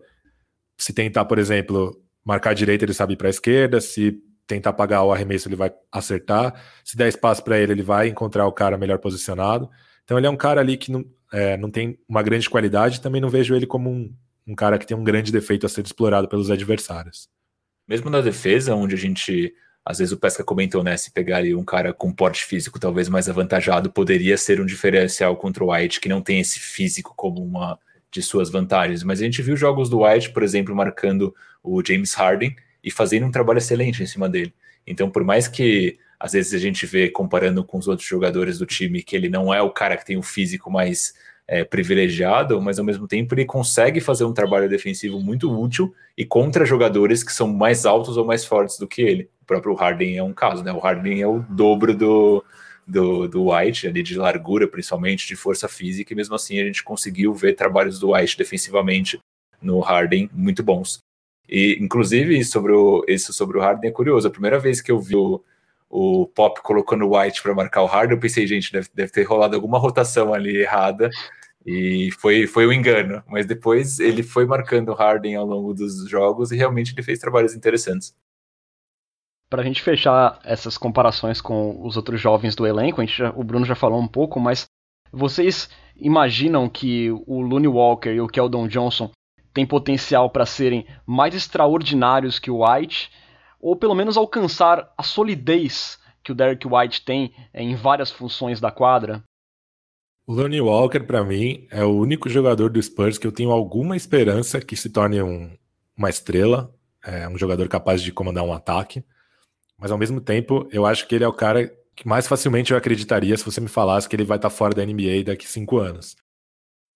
[0.79, 4.72] se tentar, por exemplo, marcar a direita, ele sabe ir para a esquerda, se tentar
[4.72, 6.55] pagar o arremesso, ele vai acertar.
[6.85, 9.68] Se der espaço para ele, ele vai encontrar o cara melhor posicionado.
[10.05, 13.20] Então ele é um cara ali que não, é, não tem uma grande qualidade, também
[13.20, 14.14] não vejo ele como um,
[14.46, 17.29] um cara que tem um grande defeito a ser explorado pelos adversários.
[17.88, 19.53] Mesmo na defesa, onde a gente,
[19.85, 23.09] às vezes o Pesca comentou, né, se pegar ali um cara com porte físico talvez
[23.09, 27.44] mais avantajado, poderia ser um diferencial contra o White, que não tem esse físico como
[27.44, 27.79] uma
[28.11, 29.03] de suas vantagens.
[29.03, 33.27] Mas a gente viu jogos do White, por exemplo, marcando o James Harden, e fazendo
[33.27, 34.55] um trabalho excelente em cima dele.
[34.87, 38.66] Então, por mais que às vezes a gente vê comparando com os outros jogadores do
[38.66, 41.14] time que ele não é o cara que tem o físico mais
[41.46, 46.24] é, privilegiado, mas ao mesmo tempo ele consegue fazer um trabalho defensivo muito útil e
[46.24, 49.28] contra jogadores que são mais altos ou mais fortes do que ele.
[49.42, 50.72] O próprio Harden é um caso, né?
[50.72, 52.42] O Harden é o dobro do,
[52.87, 56.83] do, do White, ali de largura, principalmente, de força física, e mesmo assim a gente
[56.83, 59.18] conseguiu ver trabalhos do White defensivamente
[59.61, 60.98] no Harden muito bons.
[61.48, 64.26] E, inclusive, sobre o, isso sobre o Harden é curioso.
[64.26, 65.42] A primeira vez que eu vi o,
[65.96, 69.22] o Pop colocando o White para marcar o Harden, eu pensei, gente, deve, deve ter
[69.22, 71.09] rolado alguma rotação ali errada.
[71.64, 73.22] E foi, foi um engano.
[73.28, 77.20] Mas depois ele foi marcando o Harden ao longo dos jogos e realmente ele fez
[77.20, 78.12] trabalhos interessantes.
[79.48, 83.64] Para a gente fechar essas comparações com os outros jovens do elenco, já, o Bruno
[83.64, 84.66] já falou um pouco, mas
[85.12, 89.12] vocês imaginam que o Looney Walker e o Keldon Johnson
[89.52, 93.12] têm potencial para serem mais extraordinários que o White,
[93.64, 98.70] ou pelo menos alcançar a solidez que o Derek White tem em várias funções da
[98.70, 99.24] quadra?
[100.27, 103.96] O Lonnie Walker, para mim, é o único jogador do Spurs que eu tenho alguma
[103.96, 105.50] esperança que se torne um,
[105.96, 109.03] uma estrela, é, um jogador capaz de comandar um ataque.
[109.79, 112.77] Mas ao mesmo tempo, eu acho que ele é o cara que mais facilmente eu
[112.77, 115.79] acreditaria se você me falasse que ele vai estar tá fora da NBA daqui cinco
[115.79, 116.16] anos.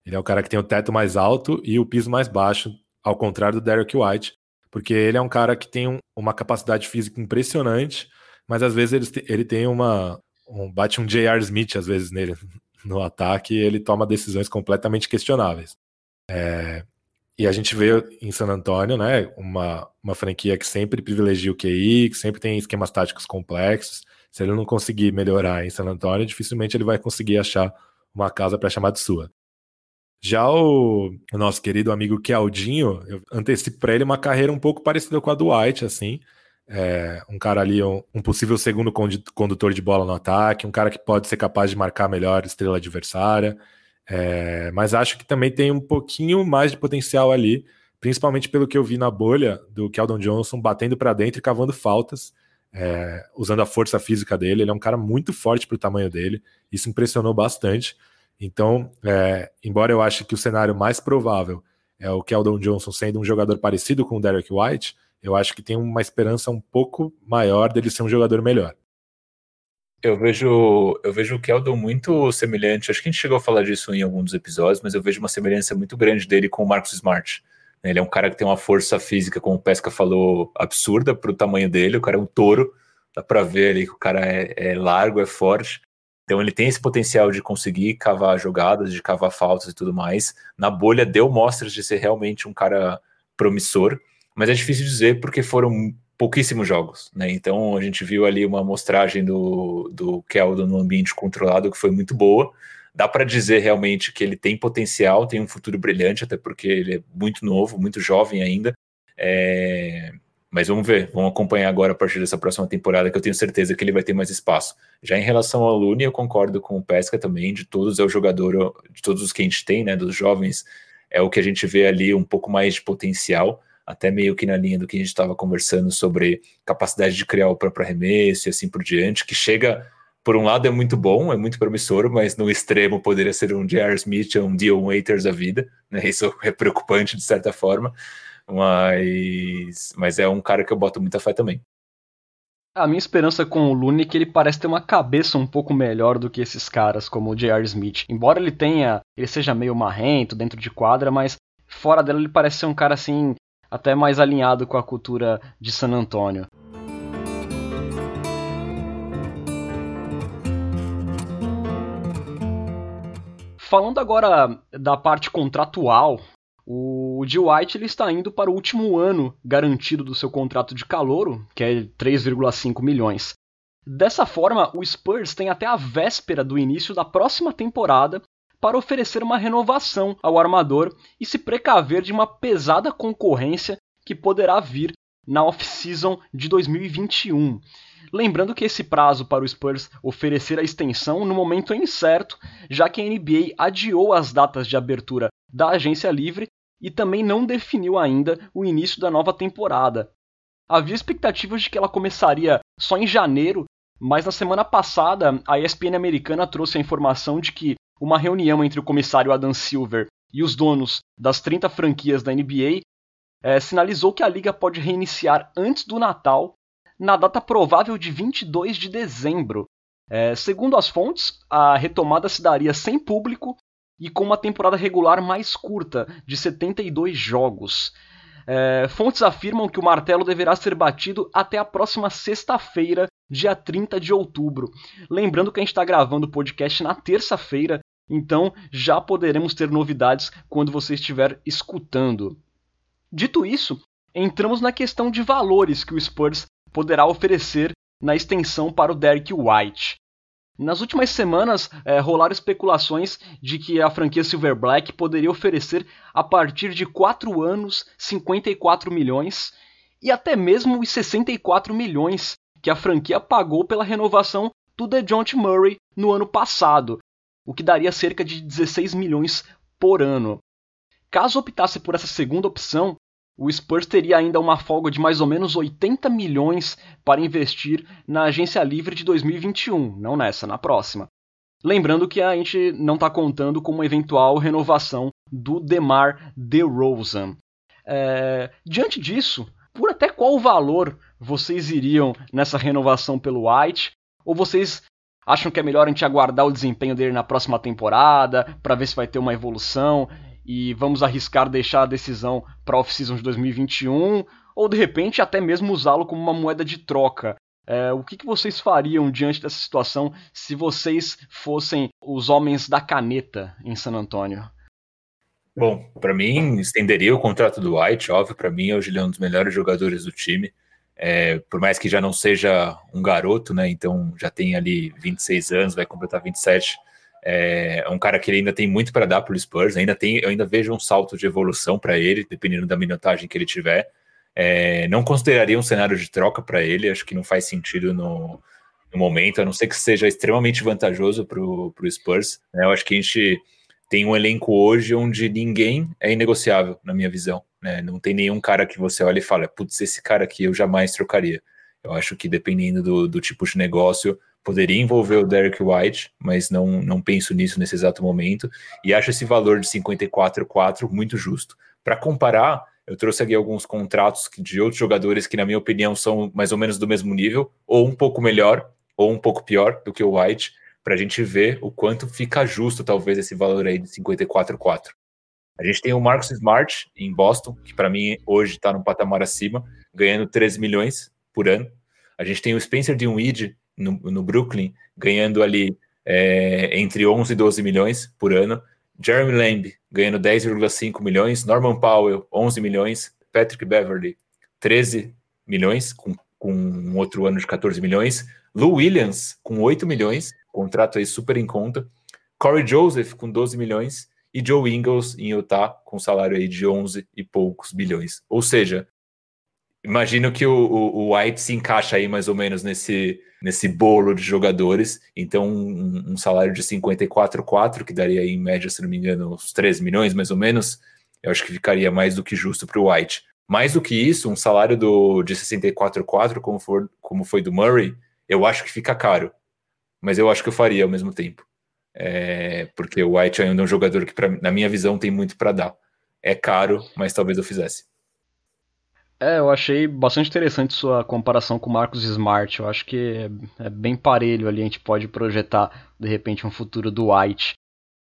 [0.05, 2.71] Ele é o cara que tem o teto mais alto e o piso mais baixo,
[3.03, 4.38] ao contrário do Derek White,
[4.71, 8.09] porque ele é um cara que tem um, uma capacidade física impressionante,
[8.47, 10.21] mas às vezes ele, ele tem uma.
[10.47, 11.39] Um, bate um J.R.
[11.43, 12.35] Smith, às vezes, nele
[12.85, 15.77] no ataque, e ele toma decisões completamente questionáveis.
[16.29, 16.85] É,
[17.37, 21.55] E a gente vê em San Antonio, né, uma, uma franquia que sempre privilegia o
[21.55, 24.03] QI, que sempre tem esquemas táticos complexos.
[24.31, 27.73] Se ele não conseguir melhorar em San Antonio, dificilmente ele vai conseguir achar
[28.13, 29.31] uma casa para chamar de sua.
[30.21, 34.83] Já o, o, nosso querido amigo Keldinho, eu antecipo para ele uma carreira um pouco
[34.83, 36.19] parecida com a do White, assim.
[36.67, 40.89] É, um cara ali, um, um, possível segundo condutor de bola no ataque, um cara
[40.91, 43.57] que pode ser capaz de marcar melhor estrela adversária.
[44.07, 47.65] É, mas acho que também tem um pouquinho mais de potencial ali,
[47.99, 51.71] principalmente pelo que eu vi na bolha do Keldon Johnson batendo para dentro e cavando
[51.71, 52.33] faltas,
[52.73, 54.63] é, usando a força física dele.
[54.63, 57.95] Ele é um cara muito forte para o tamanho dele, isso impressionou bastante.
[58.39, 61.63] Então, é, embora eu ache que o cenário mais provável
[61.99, 65.61] é o Keldon Johnson sendo um jogador parecido com o Derek White, eu acho que
[65.61, 68.73] tem uma esperança um pouco maior dele ser um jogador melhor.
[70.01, 72.89] Eu vejo, eu vejo o Keldon muito semelhante.
[72.89, 75.19] Acho que a gente chegou a falar disso em algum dos episódios, mas eu vejo
[75.19, 77.43] uma semelhança muito grande dele com o Marcus Smart.
[77.83, 81.31] Ele é um cara que tem uma força física, como o Pesca falou, absurda para
[81.31, 81.97] o tamanho dele.
[81.97, 82.73] O cara é um touro,
[83.13, 85.81] dá para ver ali que o cara é, é largo, é forte.
[86.29, 90.35] Então ele tem esse potencial de conseguir cavar jogadas, de cavar faltas e tudo mais.
[90.55, 93.01] Na bolha deu mostras de ser realmente um cara
[93.35, 93.99] promissor,
[94.35, 97.31] mas é difícil dizer porque foram pouquíssimos jogos, né?
[97.31, 101.89] Então a gente viu ali uma amostragem do, do Keldon no ambiente controlado que foi
[101.89, 102.53] muito boa.
[102.93, 106.97] Dá para dizer realmente que ele tem potencial, tem um futuro brilhante, até porque ele
[106.97, 108.75] é muito novo, muito jovem ainda.
[109.17, 110.13] É...
[110.51, 113.75] Mas vamos ver, vamos acompanhar agora a partir dessa próxima temporada, que eu tenho certeza
[113.75, 114.75] que ele vai ter mais espaço.
[115.01, 118.09] Já em relação ao Lune, eu concordo com o Pesca também, de todos é o
[118.09, 120.65] jogador, de todos os que a gente tem, né, dos jovens,
[121.11, 124.45] é o que a gente vê ali um pouco mais de potencial, até meio que
[124.45, 128.47] na linha do que a gente estava conversando sobre capacidade de criar o próprio arremesso
[128.47, 129.87] e assim por diante, que chega,
[130.23, 133.65] por um lado é muito bom, é muito promissor, mas no extremo poderia ser um
[133.65, 133.95] J.R.
[133.95, 137.93] Smith um Dion Waiters da vida, né, isso é preocupante de certa forma,
[138.49, 141.61] mas, mas é um cara que eu boto muita fé também.
[142.75, 145.73] A minha esperança com o Looney é que ele parece ter uma cabeça um pouco
[145.73, 147.63] melhor do que esses caras, como o J.R.
[147.65, 148.05] Smith.
[148.07, 151.35] Embora ele tenha, ele seja meio marrento dentro de quadra, mas
[151.67, 153.35] fora dela ele parece ser um cara assim,
[153.69, 156.47] até mais alinhado com a cultura de San Antonio.
[163.57, 166.19] Falando agora da parte contratual,
[166.71, 167.39] o G.
[167.39, 171.63] White ele está indo para o último ano garantido do seu contrato de calouro, que
[171.63, 173.33] é 3,5 milhões.
[173.87, 178.21] Dessa forma, o Spurs tem até a véspera do início da próxima temporada
[178.61, 184.59] para oferecer uma renovação ao armador e se precaver de uma pesada concorrência que poderá
[184.59, 184.93] vir
[185.25, 187.59] na off-season de 2021.
[188.13, 192.37] Lembrando que esse prazo para o Spurs oferecer a extensão no momento é incerto,
[192.69, 196.47] já que a NBA adiou as datas de abertura da agência livre
[196.81, 200.11] e também não definiu ainda o início da nova temporada.
[200.67, 203.65] Havia expectativas de que ela começaria só em janeiro,
[203.99, 208.79] mas na semana passada a ESPN americana trouxe a informação de que uma reunião entre
[208.79, 212.81] o comissário Adam Silver e os donos das 30 franquias da NBA
[213.43, 216.53] é, eh, sinalizou que a liga pode reiniciar antes do Natal,
[216.99, 219.65] na data provável de 22 de dezembro.
[220.09, 223.55] É, segundo as fontes, a retomada se daria sem público
[223.99, 227.93] e com uma temporada regular mais curta, de 72 jogos.
[228.47, 233.99] É, fontes afirmam que o martelo deverá ser batido até a próxima sexta-feira, dia 30
[233.99, 234.71] de outubro.
[235.09, 240.31] Lembrando que a gente está gravando o podcast na terça-feira, então já poderemos ter novidades
[240.49, 242.35] quando você estiver escutando.
[243.11, 243.79] Dito isso,
[244.15, 249.33] entramos na questão de valores que o Spurs poderá oferecer na extensão para o Derek
[249.33, 249.95] White.
[250.59, 256.21] Nas últimas semanas, é, rolaram especulações de que a franquia Silver Black poderia oferecer, a
[256.21, 259.53] partir de 4 anos, 54 milhões
[260.03, 265.77] e até mesmo os 64 milhões que a franquia pagou pela renovação do DeJounte Murray
[265.95, 266.99] no ano passado,
[267.45, 269.45] o que daria cerca de 16 milhões
[269.79, 270.39] por ano.
[271.09, 272.97] Caso optasse por essa segunda opção,
[273.39, 278.23] o Spurs teria ainda uma folga de mais ou menos 80 milhões para investir na
[278.23, 281.07] agência livre de 2021, não nessa, na próxima.
[281.63, 287.37] Lembrando que a gente não está contando com uma eventual renovação do DeMar DeRozan.
[287.85, 293.93] É, diante disso, por até qual valor vocês iriam nessa renovação pelo White?
[294.25, 294.83] Ou vocês
[295.25, 298.87] acham que é melhor a gente aguardar o desempenho dele na próxima temporada para ver
[298.87, 300.09] se vai ter uma evolução
[300.49, 305.39] e vamos arriscar deixar a decisão para a off-season de 2021 ou de repente até
[305.39, 307.35] mesmo usá-lo como uma moeda de troca.
[307.67, 312.81] É, o que, que, vocês fariam diante dessa situação se vocês fossem os homens da
[312.81, 314.43] caneta em San Antônio?
[315.55, 319.09] Bom, para mim, estenderia o contrato do White, óbvio, para mim hoje ele é um
[319.11, 320.51] dos melhores jogadores do time.
[320.95, 323.69] É, por mais que já não seja um garoto, né?
[323.69, 326.75] Então já tem ali 26 anos, vai completar 27.
[327.23, 329.95] É, é um cara que ele ainda tem muito para dar para o Spurs, ainda
[329.95, 333.45] tem, eu ainda vejo um salto de evolução para ele, dependendo da minutagem que ele
[333.45, 333.89] tiver.
[334.35, 338.41] É, não consideraria um cenário de troca para ele, acho que não faz sentido no,
[338.93, 342.39] no, momento, a não ser que seja extremamente vantajoso para o Spurs.
[342.53, 342.65] Né?
[342.65, 343.41] Eu acho que a gente
[343.89, 347.43] tem um elenco hoje onde ninguém é inegociável, na minha visão.
[347.61, 347.81] Né?
[347.81, 350.93] Não tem nenhum cara que você olha e fala, putz, esse cara aqui eu jamais
[350.93, 351.41] trocaria.
[351.83, 356.49] Eu acho que dependendo do, do tipo de negócio, poderia envolver o Derek White, mas
[356.49, 358.49] não, não penso nisso nesse exato momento.
[358.83, 361.55] E acho esse valor de 54,4 muito justo.
[361.83, 366.31] Para comparar, eu trouxe aqui alguns contratos de outros jogadores que, na minha opinião, são
[366.33, 369.93] mais ou menos do mesmo nível, ou um pouco melhor, ou um pouco pior do
[369.93, 373.77] que o White, para a gente ver o quanto fica justo, talvez, esse valor aí
[373.77, 374.89] de 54,4.
[375.59, 379.21] A gente tem o Marcus Smart em Boston, que para mim hoje está num patamar
[379.21, 381.69] acima, ganhando 13 milhões por ano.
[382.17, 387.35] A gente tem o Spencer Dinwiddie no, no Brooklyn, ganhando ali é, entre 11 e
[387.35, 388.61] 12 milhões por ano.
[389.01, 391.45] Jeremy Lamb ganhando 10,5 milhões.
[391.45, 393.13] Norman Powell, 11 milhões.
[393.31, 394.17] Patrick Beverly,
[394.59, 395.15] 13
[395.45, 398.25] milhões, com, com um outro ano de 14 milhões.
[398.53, 401.87] Lou Williams, com 8 milhões, contrato aí super em conta.
[402.37, 407.07] Corey Joseph, com 12 milhões e Joe Ingles em Utah com salário aí de 11
[407.15, 408.21] e poucos bilhões.
[408.29, 408.87] Ou seja,
[409.83, 414.21] imagino que o, o, White se encaixa aí mais ou menos nesse, nesse bolo de
[414.21, 414.99] jogadores.
[415.15, 419.53] Então, um, um salário de 54,4, que daria em média, se não me engano, uns
[419.53, 420.79] 13 milhões mais ou menos,
[421.23, 423.23] eu acho que ficaria mais do que justo para o White.
[423.47, 426.59] Mais do que isso, um salário do, de 64,4, como,
[427.01, 427.95] como foi do Murray,
[428.27, 429.31] eu acho que fica caro.
[430.01, 431.45] Mas eu acho que eu faria ao mesmo tempo.
[431.93, 435.35] É, porque o White ainda é um jogador que, pra, na minha visão, tem muito
[435.35, 435.75] para dar.
[436.21, 437.85] É caro, mas talvez eu fizesse.
[439.21, 442.57] É, eu achei bastante interessante sua comparação com o Marcos Smart.
[442.57, 443.29] Eu acho que
[443.59, 444.61] é, é, bem parelho ali.
[444.61, 447.53] A gente pode projetar, de repente, um futuro do White.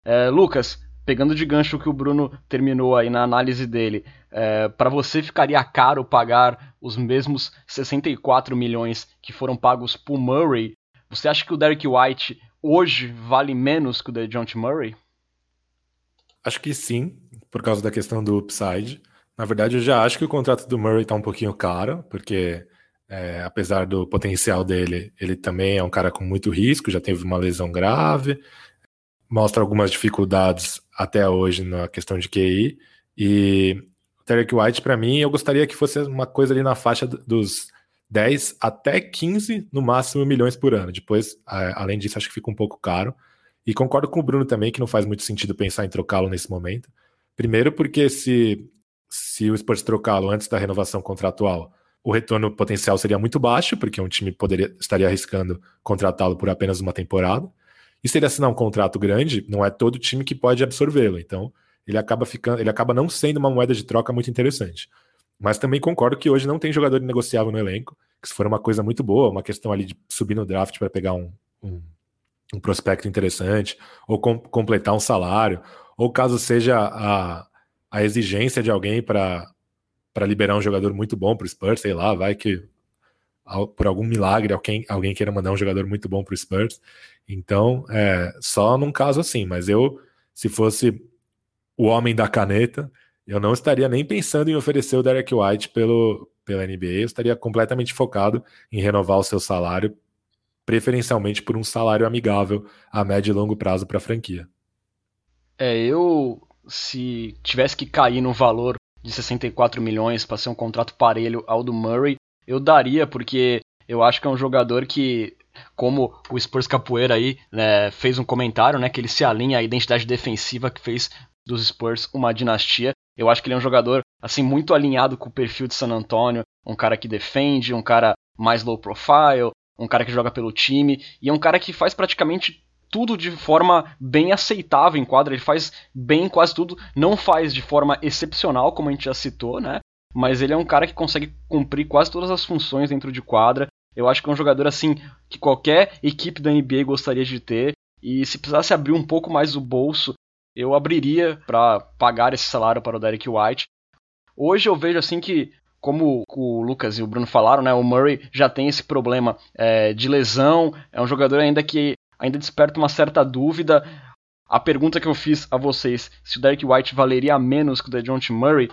[0.05, 4.89] É, Lucas, pegando de gancho que o Bruno terminou aí na análise dele, é, para
[4.89, 10.75] você ficaria caro pagar os mesmos 64 milhões que foram pagos por Murray?
[11.11, 14.95] Você acha que o Derek White hoje vale menos que o de John Murray?
[16.45, 17.19] Acho que sim,
[17.51, 19.03] por causa da questão do upside.
[19.39, 22.67] Na verdade, eu já acho que o contrato do Murray está um pouquinho caro, porque
[23.09, 27.23] é, apesar do potencial dele, ele também é um cara com muito risco, já teve
[27.23, 28.41] uma lesão grave,
[29.31, 32.79] mostra algumas dificuldades até hoje na questão de QI.
[33.17, 33.81] E
[34.21, 37.69] o Derek White, para mim, eu gostaria que fosse uma coisa ali na faixa dos
[38.11, 40.91] 10 até 15, no máximo, milhões por ano.
[40.91, 43.15] Depois, além disso, acho que fica um pouco caro.
[43.65, 46.51] E concordo com o Bruno também que não faz muito sentido pensar em trocá-lo nesse
[46.51, 46.91] momento.
[47.37, 48.69] Primeiro, porque se,
[49.09, 54.01] se o Spurs trocá-lo antes da renovação contratual, o retorno potencial seria muito baixo, porque
[54.01, 57.51] um time poderia estaria arriscando contratá-lo por apenas uma temporada.
[58.03, 61.19] E se ele assinar um contrato grande, não é todo time que pode absorvê-lo.
[61.19, 61.53] Então,
[61.87, 64.89] ele acaba ficando, ele acaba não sendo uma moeda de troca muito interessante.
[65.39, 68.59] Mas também concordo que hoje não tem jogador negociável no elenco, que se for uma
[68.59, 71.81] coisa muito boa, uma questão ali de subir no draft para pegar um, um,
[72.55, 75.61] um, prospecto interessante, ou com, completar um salário,
[75.97, 77.47] ou caso seja a,
[77.91, 79.47] a exigência de alguém para
[80.21, 82.69] liberar um jogador muito bom para o Spurs, sei lá, vai que
[83.77, 86.81] por algum milagre alguém, alguém queira mandar um jogador muito bom para o Spurs.
[87.27, 90.01] Então, é, só num caso assim, mas eu,
[90.35, 91.03] se fosse
[91.77, 92.91] o homem da caneta,
[93.27, 97.37] eu não estaria nem pensando em oferecer o Derek White pelo, pela NBA, eu estaria
[97.37, 99.97] completamente focado em renovar o seu salário,
[100.67, 104.49] preferencialmente por um salário amigável a médio e longo prazo para a franquia.
[105.59, 110.95] É, eu se tivesse que cair no valor de 64 milhões para ser um contrato
[110.95, 115.37] parelho ao do Murray, eu daria, porque eu acho que é um jogador que,
[115.75, 119.63] como o Spurs Capoeira aí né, fez um comentário, né, que ele se alinha à
[119.63, 121.11] identidade defensiva que fez
[121.47, 122.93] dos Spurs uma dinastia.
[123.17, 125.91] Eu acho que ele é um jogador assim muito alinhado com o perfil de San
[125.91, 130.53] Antonio, um cara que defende, um cara mais low profile, um cara que joga pelo
[130.53, 135.35] time e é um cara que faz praticamente tudo de forma bem aceitável em quadra,
[135.35, 139.61] ele faz bem quase tudo, não faz de forma excepcional, como a gente já citou,
[139.61, 139.81] né?
[140.15, 143.69] Mas ele é um cara que consegue cumprir quase todas as funções dentro de quadra.
[143.95, 144.97] Eu acho que é um jogador assim
[145.29, 147.73] que qualquer equipe da NBA gostaria de ter.
[148.03, 150.15] E se precisasse abrir um pouco mais o bolso
[150.59, 153.67] eu abriria para pagar esse salário para o Derek White.
[154.37, 158.29] Hoje eu vejo assim que, como o Lucas e o Bruno falaram, né, o Murray
[158.33, 162.89] já tem esse problema é, de lesão, é um jogador ainda que ainda desperta uma
[162.89, 163.85] certa dúvida.
[164.49, 167.91] a pergunta que eu fiz a vocês, se o Derek White valeria menos que o
[167.91, 168.69] DeJounte Murray,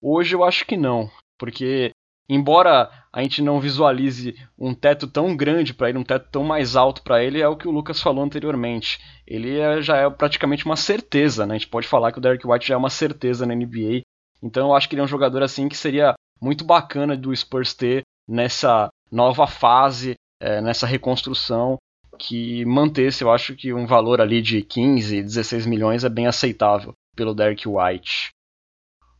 [0.00, 1.90] hoje eu acho que não, porque
[2.28, 6.76] embora a gente não visualize um teto tão grande para ele, um teto tão mais
[6.76, 8.98] alto para ele, é o que o Lucas falou anteriormente.
[9.26, 11.54] Ele é, já é praticamente uma certeza, né?
[11.54, 14.02] A gente pode falar que o Derek White já é uma certeza na NBA.
[14.42, 17.72] Então eu acho que ele é um jogador assim que seria muito bacana do Spurs
[17.72, 21.78] ter nessa nova fase, é, nessa reconstrução
[22.16, 26.92] que mantesse, eu acho que um valor ali de 15, 16 milhões é bem aceitável
[27.14, 28.30] pelo Derek White.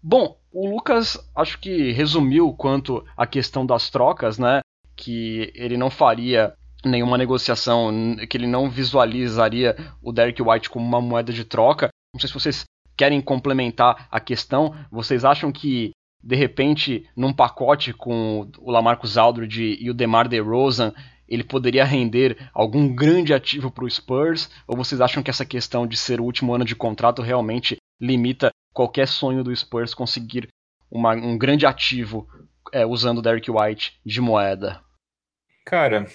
[0.03, 4.61] Bom, o Lucas acho que resumiu quanto à questão das trocas, né?
[4.94, 11.01] Que ele não faria nenhuma negociação, que ele não visualizaria o Derek White como uma
[11.01, 11.88] moeda de troca.
[12.14, 12.64] Não sei se vocês
[12.97, 14.74] querem complementar a questão.
[14.90, 15.90] Vocês acham que
[16.22, 20.92] de repente, num pacote com o Lamarcus Aldridge e o DeMar DeRozan,
[21.29, 24.51] ele poderia render algum grande ativo para o Spurs?
[24.66, 28.51] Ou vocês acham que essa questão de ser o último ano de contrato realmente limita
[28.72, 30.49] qualquer sonho do Spurs conseguir
[30.91, 32.29] uma, um grande ativo
[32.72, 34.81] é, usando o Derek White de moeda?
[35.64, 36.07] Cara,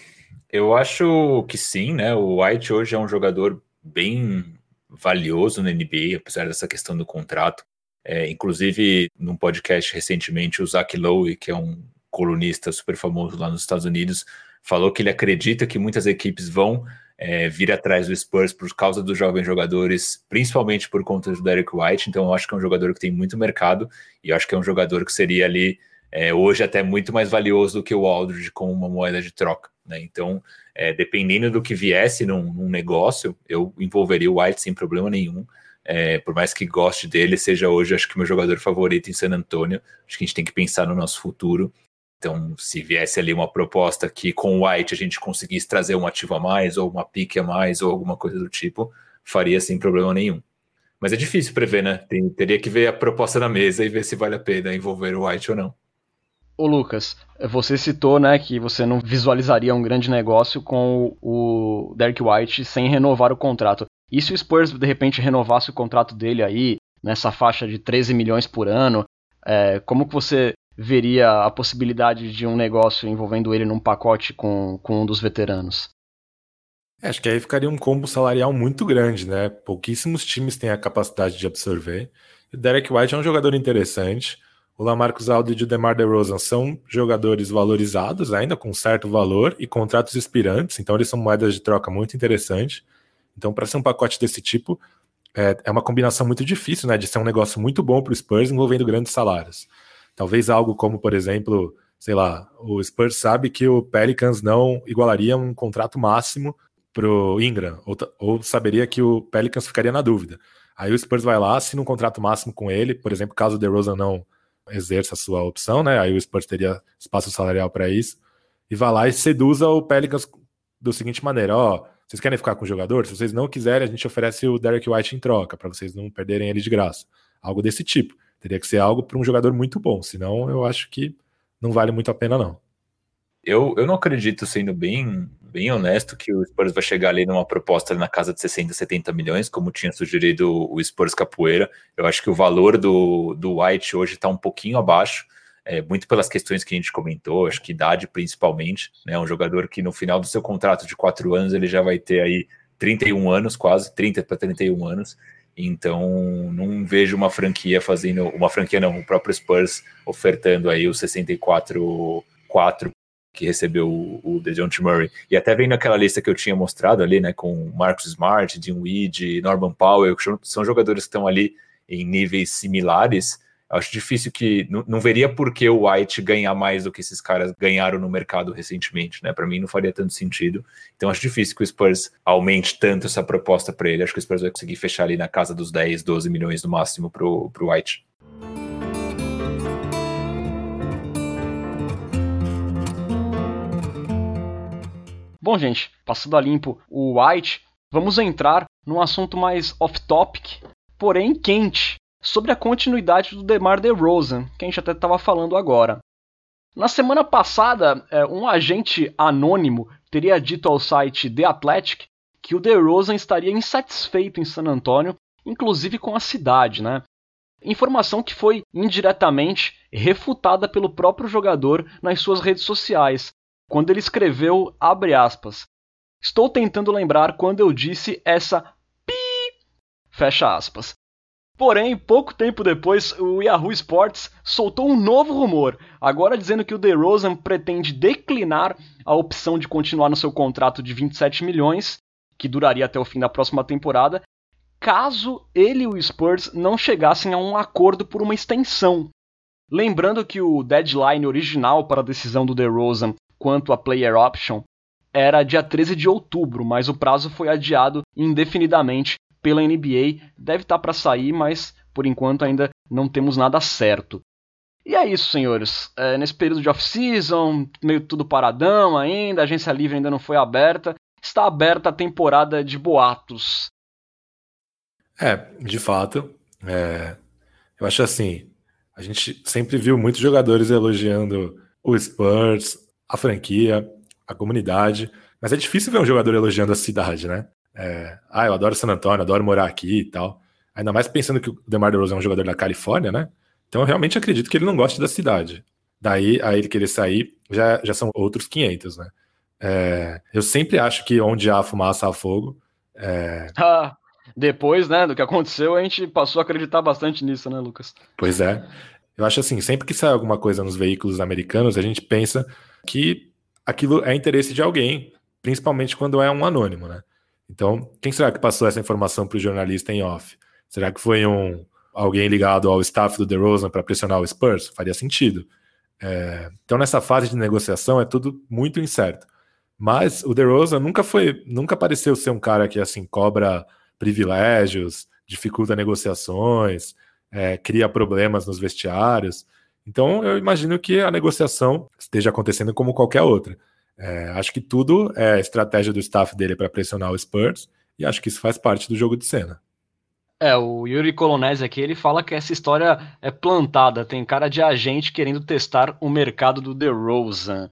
[0.50, 2.14] eu acho que sim, né?
[2.14, 4.46] O White hoje é um jogador bem
[4.90, 7.64] valioso na NBA, apesar dessa questão do contrato.
[8.04, 13.50] É, inclusive, num podcast recentemente, o Zach Lowe, que é um colunista super famoso lá
[13.50, 14.26] nos Estados Unidos,
[14.62, 16.86] falou que ele acredita que muitas equipes vão
[17.18, 21.70] é, vir atrás do Spurs por causa dos jovens jogadores, principalmente por conta do Derek
[21.72, 22.10] White.
[22.10, 23.88] Então, eu acho que é um jogador que tem muito mercado
[24.24, 25.78] e acho que é um jogador que seria ali
[26.12, 29.70] é, hoje até muito mais valioso do que o Aldridge como uma moeda de troca.
[29.86, 30.02] Né?
[30.02, 30.44] Então,
[30.74, 35.46] é, dependendo do que viesse num, num, negócio, eu envolveria o White sem problema nenhum.
[35.86, 39.32] É, por mais que goste dele, seja hoje, acho que meu jogador favorito em San
[39.32, 39.82] Antonio.
[40.08, 41.72] Acho que a gente tem que pensar no nosso futuro
[42.22, 46.06] então, se viesse ali uma proposta que com o White a gente conseguisse trazer um
[46.06, 48.92] ativo a mais, ou uma pique a mais, ou alguma coisa do tipo,
[49.24, 50.40] faria sem problema nenhum.
[51.00, 51.98] Mas é difícil prever, né?
[51.98, 55.16] Tem, teria que ver a proposta na mesa e ver se vale a pena envolver
[55.16, 55.74] o White ou não.
[56.56, 57.18] Ô Lucas,
[57.50, 62.88] você citou né, que você não visualizaria um grande negócio com o Derek White sem
[62.88, 63.86] renovar o contrato.
[64.12, 68.14] E se o Spurs de repente renovasse o contrato dele aí, nessa faixa de 13
[68.14, 69.06] milhões por ano,
[69.44, 74.80] é, como que você veria a possibilidade de um negócio envolvendo ele num pacote com,
[74.82, 75.90] com um dos veteranos?
[77.02, 79.50] É, acho que aí ficaria um combo salarial muito grande, né?
[79.50, 82.12] Pouquíssimos times têm a capacidade de absorver.
[82.54, 84.38] O Derek White é um jogador interessante.
[84.78, 89.68] O Lamarcus Aldridge e o DeMar DeRozan são jogadores valorizados, ainda com certo valor, e
[89.68, 92.84] contratos expirantes, então eles são moedas de troca muito interessante.
[93.38, 94.80] Então, para ser um pacote desse tipo,
[95.36, 96.98] é, é uma combinação muito difícil, né?
[96.98, 99.68] De ser um negócio muito bom para o Spurs envolvendo grandes salários.
[100.22, 105.36] Talvez algo como, por exemplo, sei lá, o Spurs sabe que o Pelicans não igualaria
[105.36, 106.56] um contrato máximo
[106.94, 110.38] pro Ingram, ou, ou saberia que o Pelicans ficaria na dúvida.
[110.78, 113.58] Aí o Spurs vai lá, assina um contrato máximo com ele, por exemplo, caso o
[113.58, 114.24] DeRozan não
[114.70, 115.98] exerça a sua opção, né?
[115.98, 118.16] Aí o Spurs teria espaço salarial para isso,
[118.70, 120.30] e vai lá e seduza o Pelicans
[120.80, 123.08] do seguinte maneira, ó, vocês querem ficar com o jogador?
[123.08, 126.12] Se vocês não quiserem, a gente oferece o Derek White em troca, para vocês não
[126.12, 127.08] perderem ele de graça.
[127.42, 128.14] Algo desse tipo.
[128.42, 131.16] Teria que ser algo para um jogador muito bom, senão eu acho que
[131.62, 132.60] não vale muito a pena, não.
[133.44, 137.46] Eu, eu não acredito, sendo bem, bem honesto, que o Spurs vai chegar ali numa
[137.46, 141.70] proposta ali na casa de 60, 70 milhões, como tinha sugerido o Spurs Capoeira.
[141.96, 145.26] Eu acho que o valor do, do White hoje está um pouquinho abaixo,
[145.64, 148.92] é, muito pelas questões que a gente comentou, acho que idade principalmente.
[149.06, 152.00] Né, um jogador que no final do seu contrato de quatro anos ele já vai
[152.00, 155.16] ter aí 31 anos, quase, 30 para 31 anos.
[155.56, 160.92] Então, não vejo uma franquia fazendo, uma franquia não, o próprio Spurs ofertando aí o
[160.92, 162.92] 64-4
[163.34, 165.10] que recebeu o, o DeJounte Murray.
[165.30, 168.76] E até vendo aquela lista que eu tinha mostrado ali, né, com Marcus Smart, Dean
[168.76, 171.56] Weed, Norman Powell, que são jogadores que estão ali
[171.88, 173.40] em níveis similares,
[173.72, 174.68] Acho difícil que.
[174.70, 178.10] Não, não veria por que o White ganhar mais do que esses caras ganharam no
[178.10, 179.32] mercado recentemente, né?
[179.32, 180.66] Para mim não faria tanto sentido.
[180.98, 184.04] Então acho difícil que o Spurs aumente tanto essa proposta para ele.
[184.04, 186.70] Acho que o Spurs vai conseguir fechar ali na casa dos 10, 12 milhões no
[186.70, 188.06] máximo pro, pro White.
[195.42, 200.62] Bom, gente, passando a limpo o White, vamos entrar num assunto mais off-topic,
[200.98, 206.00] porém quente, sobre a continuidade do DeMar DeRozan, que a gente até estava falando agora.
[206.76, 212.06] Na semana passada, é, um agente anônimo teria dito ao site The Athletic
[212.42, 215.16] que o DeRozan estaria insatisfeito em San Antonio,
[215.46, 217.04] inclusive com a cidade, né?
[217.64, 223.32] Informação que foi indiretamente refutada pelo próprio jogador nas suas redes sociais,
[223.70, 225.66] quando ele escreveu, aspas,
[226.22, 228.62] Estou tentando lembrar quando eu disse essa
[229.06, 229.14] pi
[230.10, 230.94] Fecha aspas.
[231.62, 236.78] Porém, pouco tempo depois, o Yahoo Sports soltou um novo rumor, agora dizendo que o
[236.80, 242.00] DeRozan pretende declinar a opção de continuar no seu contrato de 27 milhões,
[242.36, 244.24] que duraria até o fim da próxima temporada,
[244.80, 249.10] caso ele e o Spurs não chegassem a um acordo por uma extensão.
[249.72, 254.64] Lembrando que o deadline original para a decisão do DeRozan quanto a player option
[255.14, 260.20] era dia 13 de outubro, mas o prazo foi adiado indefinidamente pela NBA.
[260.38, 264.22] Deve estar tá para sair, mas por enquanto ainda não temos nada certo.
[264.86, 265.92] E é isso, senhores.
[265.96, 270.38] É, nesse período de off-season, meio tudo paradão ainda, a agência livre ainda não foi
[270.38, 270.96] aberta.
[271.22, 273.68] Está aberta a temporada de boatos.
[275.20, 276.34] É, de fato.
[276.66, 277.16] É,
[277.80, 278.50] eu acho assim.
[278.96, 282.78] A gente sempre viu muitos jogadores elogiando o Spurs,
[283.08, 283.88] a franquia,
[284.28, 285.12] a comunidade,
[285.42, 287.48] mas é difícil ver um jogador elogiando a cidade, né?
[287.74, 290.42] É, ah, eu adoro San Antonio, adoro morar aqui e tal.
[290.76, 293.30] Ainda mais pensando que o DeMar DeRozan é um jogador da Califórnia, né?
[293.68, 295.64] Então eu realmente acredito que ele não gosta da cidade.
[296.00, 299.10] Daí a ele querer sair já, já são outros 500, né?
[299.60, 302.58] É, eu sempre acho que onde há fumaça há fogo.
[302.96, 303.48] É...
[303.58, 303.96] Ah,
[304.36, 307.94] depois, né, do que aconteceu, a gente passou a acreditar bastante nisso, né, Lucas?
[308.18, 308.66] Pois é.
[309.18, 312.46] Eu acho assim, sempre que sai alguma coisa nos veículos americanos, a gente pensa
[312.86, 313.30] que
[313.66, 315.12] aquilo é interesse de alguém,
[315.42, 317.02] principalmente quando é um anônimo, né?
[317.52, 320.38] Então, quem será que passou essa informação para o jornalista em off?
[320.70, 324.70] Será que foi um alguém ligado ao staff do DeRozan para pressionar o Spurs?
[324.70, 325.46] Faria sentido.
[326.02, 329.28] É, então, nessa fase de negociação é tudo muito incerto.
[329.78, 333.66] Mas o DeRozan nunca foi, nunca pareceu ser um cara que assim cobra
[334.00, 336.96] privilégios, dificulta negociações,
[337.30, 339.46] é, cria problemas nos vestiários.
[339.86, 343.58] Então, eu imagino que a negociação esteja acontecendo como qualquer outra.
[344.02, 348.20] É, acho que tudo é estratégia do staff dele para pressionar o Spurs, e acho
[348.20, 349.62] que isso faz parte do jogo de cena.
[350.40, 354.60] É, o Yuri Colonese aqui, ele fala que essa história é plantada, tem cara de
[354.60, 357.70] agente querendo testar o mercado do DeRozan.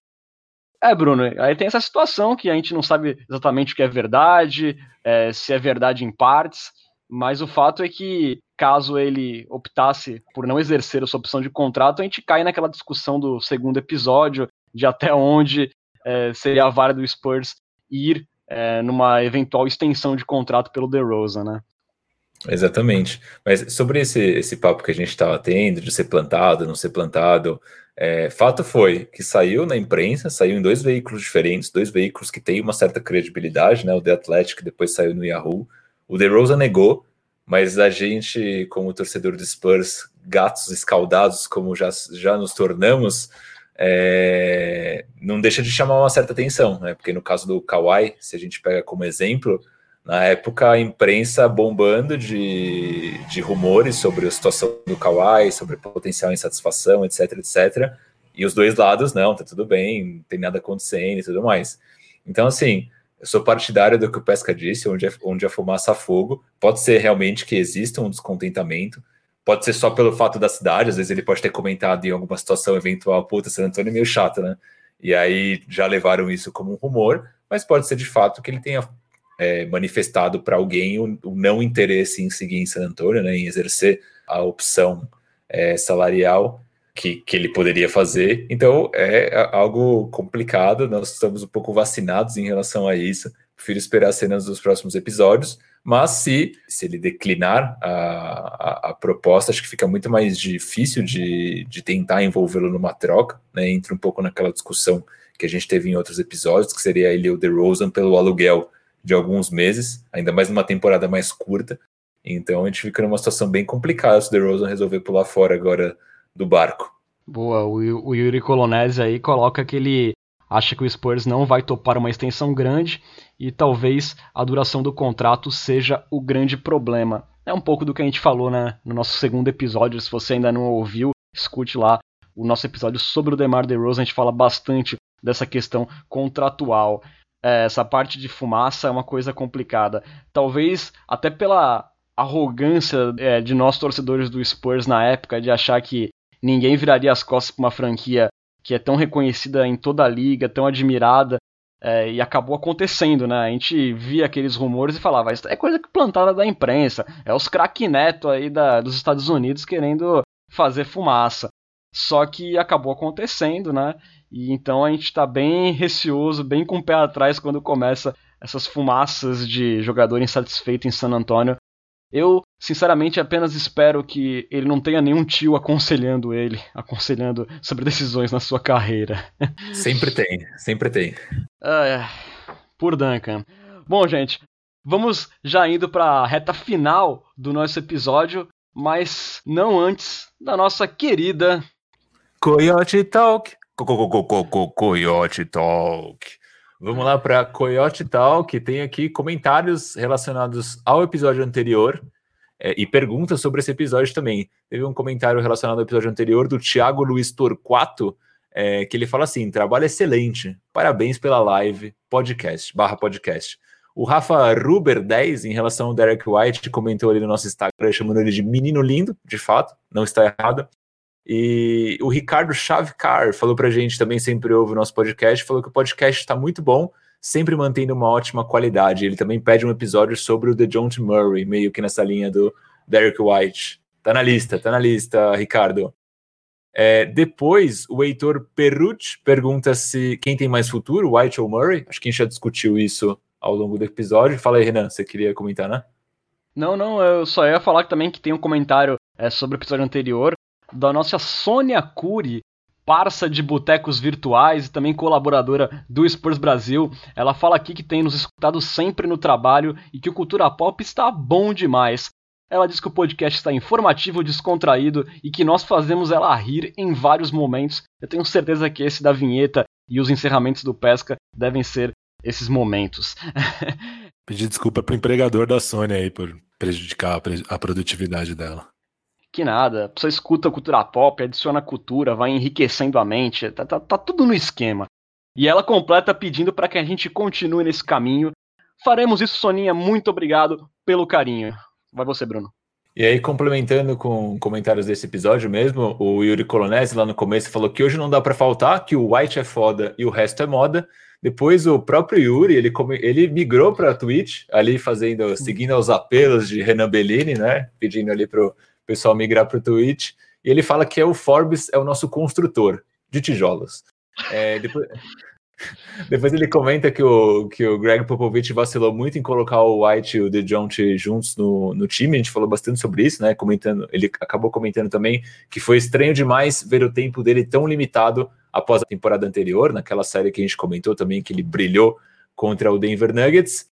[0.81, 3.87] É, Bruno, aí tem essa situação que a gente não sabe exatamente o que é
[3.87, 6.69] verdade, é, se é verdade em partes,
[7.09, 11.49] mas o fato é que, caso ele optasse por não exercer a sua opção de
[11.49, 15.71] contrato, a gente cai naquela discussão do segundo episódio, de até onde
[16.09, 17.55] é, seria a vara do Spurs
[17.89, 21.61] ir é, numa eventual extensão de contrato pelo DeRozan, né?
[22.47, 23.21] Exatamente.
[23.45, 26.89] Mas sobre esse, esse papo que a gente estava tendo, de ser plantado, não ser
[26.89, 27.61] plantado,
[27.95, 32.39] é, fato foi que saiu na imprensa, saiu em dois veículos diferentes, dois veículos que
[32.39, 33.93] têm uma certa credibilidade, né?
[33.93, 35.67] O The Athletic depois saiu no Yahoo,
[36.07, 37.05] o DeRozan negou,
[37.45, 43.29] mas a gente, como torcedor do Spurs, gatos escaldados, como já, já nos tornamos,
[43.81, 46.93] é, não deixa de chamar uma certa atenção, né?
[46.93, 49.61] Porque no caso do Kawhi, se a gente pega como exemplo,
[50.03, 56.33] na época a imprensa bombando de, de rumores sobre a situação do Kawhi, sobre potencial
[56.33, 57.93] insatisfação, etc, etc.
[58.35, 61.79] E os dois lados, não, tá tudo bem, não tem nada acontecendo e tudo mais.
[62.27, 65.93] Então, assim, eu sou partidário do que o Pesca disse, onde, é, onde a fumaça
[65.93, 66.43] a fogo.
[66.59, 69.01] Pode ser realmente que exista um descontentamento,
[69.49, 72.37] pode ser só pelo fato da cidade, às vezes ele pode ter comentado em alguma
[72.37, 74.55] situação eventual, puta, San Antônio é meio chato, né?
[75.01, 78.59] E aí já levaram isso como um rumor, mas pode ser de fato que ele
[78.59, 78.87] tenha
[79.39, 83.47] é, manifestado para alguém o, o, não interesse em seguir em San Antônio, né, em
[83.47, 85.09] exercer a opção
[85.49, 88.45] é, salarial que, que ele poderia fazer.
[88.51, 93.33] Então é algo complicado, nós estamos um pouco vacinados em relação a isso.
[93.59, 99.51] Prefiro esperar cenas dos próximos episódios, mas se, se ele declinar a, a, a proposta,
[99.51, 103.69] acho que fica muito mais difícil de, de tentar envolvê-lo numa troca, né?
[103.69, 105.03] Entra um pouco naquela discussão
[105.37, 108.71] que a gente teve em outros episódios, que seria ele o DeRozan pelo aluguel
[109.03, 111.77] de alguns meses, ainda mais numa temporada mais curta.
[112.23, 115.97] Então a gente fica numa situação bem complicada se o DeRozan resolver pular fora agora
[116.33, 116.97] do barco.
[117.27, 120.13] Boa, o, o Yuri Colonese aí coloca que ele
[120.49, 123.03] acha que o Spurs não vai topar uma extensão grande
[123.39, 127.27] e talvez a duração do contrato seja o grande problema.
[127.45, 130.33] É um pouco do que a gente falou né, no nosso segundo episódio, se você
[130.33, 131.99] ainda não ouviu, escute lá
[132.35, 137.03] o nosso episódio sobre o DeMar DeRozan, a gente fala bastante dessa questão contratual.
[137.43, 140.03] É, essa parte de fumaça é uma coisa complicada.
[140.31, 146.09] Talvez até pela arrogância é, de nós torcedores do Spurs na época de achar que
[146.41, 148.27] ninguém viraria as costas para uma franquia
[148.69, 151.39] que é tão reconhecida em toda a liga, tão admirada,
[151.81, 153.35] é, e acabou acontecendo, né?
[153.35, 157.87] A gente via aqueles rumores e falava, é coisa plantada da imprensa, é os craque
[157.87, 161.49] neto aí da, dos Estados Unidos querendo fazer fumaça.
[161.91, 163.95] Só que acabou acontecendo, né?
[164.31, 168.67] E então a gente está bem receoso, bem com o pé atrás quando começa essas
[168.67, 171.57] fumaças de jogador insatisfeito em San Antonio
[172.11, 178.31] Eu, sinceramente, apenas espero que ele não tenha nenhum tio aconselhando ele, aconselhando sobre decisões
[178.31, 179.23] na sua carreira.
[179.73, 181.15] Sempre tem, sempre tem.
[181.61, 182.09] Ah,
[182.77, 183.45] por Duncan.
[183.87, 184.39] Bom, gente,
[184.83, 190.87] vamos já indo para a reta final do nosso episódio, mas não antes da nossa
[190.87, 191.63] querida
[192.41, 193.55] Coyote Talk.
[193.75, 196.38] Co -co -co Coyote Talk.
[196.81, 202.01] Vamos lá para Coyote Tal, que tem aqui comentários relacionados ao episódio anterior
[202.57, 204.49] é, e perguntas sobre esse episódio também.
[204.69, 208.15] Teve um comentário relacionado ao episódio anterior do Thiago Luiz Torquato,
[208.49, 213.59] é, que ele fala assim: trabalho excelente, parabéns pela live, podcast, barra podcast.
[213.93, 218.21] O Rafa Ruber 10, em relação ao Derek White, comentou ali no nosso Instagram, chamando
[218.21, 220.65] ele de menino lindo, de fato, não está errado.
[221.31, 225.69] E o Ricardo Chavecar falou pra gente também, sempre ouve o nosso podcast, falou que
[225.69, 229.05] o podcast está muito bom, sempre mantendo uma ótima qualidade.
[229.05, 230.89] Ele também pede um episódio sobre o The John.
[230.97, 232.51] Murray, meio que nessa linha do
[232.87, 233.79] Derek White.
[234.01, 235.93] Tá na lista, tá na lista, Ricardo.
[236.73, 241.85] É, depois, o Heitor Perrucci pergunta se quem tem mais futuro, White ou Murray.
[241.87, 244.39] Acho que a gente já discutiu isso ao longo do episódio.
[244.39, 245.83] Fala aí, Renan, você queria comentar, né?
[246.55, 249.85] Não, não, eu só ia falar também que tem um comentário é, sobre o episódio
[249.85, 250.33] anterior
[250.71, 252.41] da nossa Sônia Cury,
[252.85, 256.91] parça de botecos virtuais e também colaboradora do Spurs Brasil.
[257.15, 260.81] Ela fala aqui que tem nos escutado sempre no trabalho e que o Cultura Pop
[260.81, 262.09] está bom demais.
[262.49, 266.91] Ela diz que o podcast está informativo, descontraído e que nós fazemos ela rir em
[266.93, 267.83] vários momentos.
[268.01, 271.91] Eu tenho certeza que esse da vinheta e os encerramentos do Pesca devem ser
[272.23, 273.15] esses momentos.
[274.25, 278.67] Pedir desculpa pro empregador da Sônia aí por prejudicar a produtividade dela.
[279.31, 283.79] Que nada, a pessoa escuta cultura pop, adiciona cultura, vai enriquecendo a mente, tá, tá,
[283.79, 284.85] tá tudo no esquema.
[285.35, 288.31] E ela completa pedindo para que a gente continue nesse caminho.
[288.83, 289.73] Faremos isso, Soninha.
[289.73, 291.53] Muito obrigado pelo carinho.
[291.93, 292.51] Vai você, Bruno.
[292.95, 297.69] E aí, complementando com comentários desse episódio mesmo, o Yuri Colonese lá no começo falou
[297.69, 300.47] que hoje não dá para faltar, que o White é foda e o resto é
[300.47, 300.87] moda.
[301.21, 302.71] Depois o próprio Yuri, ele,
[303.01, 307.69] ele migrou para Twitch, ali fazendo, seguindo os apelos de Renan Bellini, né?
[307.79, 308.55] Pedindo ali pro
[308.89, 310.13] pessoal migrar para o Twitch.
[310.43, 312.81] E ele fala que é o Forbes é o nosso construtor
[313.11, 313.83] de tijolos.
[314.31, 314.87] É, depois,
[316.09, 320.17] depois ele comenta que o, que o Greg Popovich vacilou muito em colocar o White
[320.17, 322.15] e o DeJounte juntos no, no time.
[322.15, 323.35] A gente falou bastante sobre isso, né?
[323.35, 328.29] Comentando, ele acabou comentando também que foi estranho demais ver o tempo dele tão limitado
[328.51, 331.99] após a temporada anterior, naquela série que a gente comentou também que ele brilhou
[332.35, 333.69] contra o Denver Nuggets.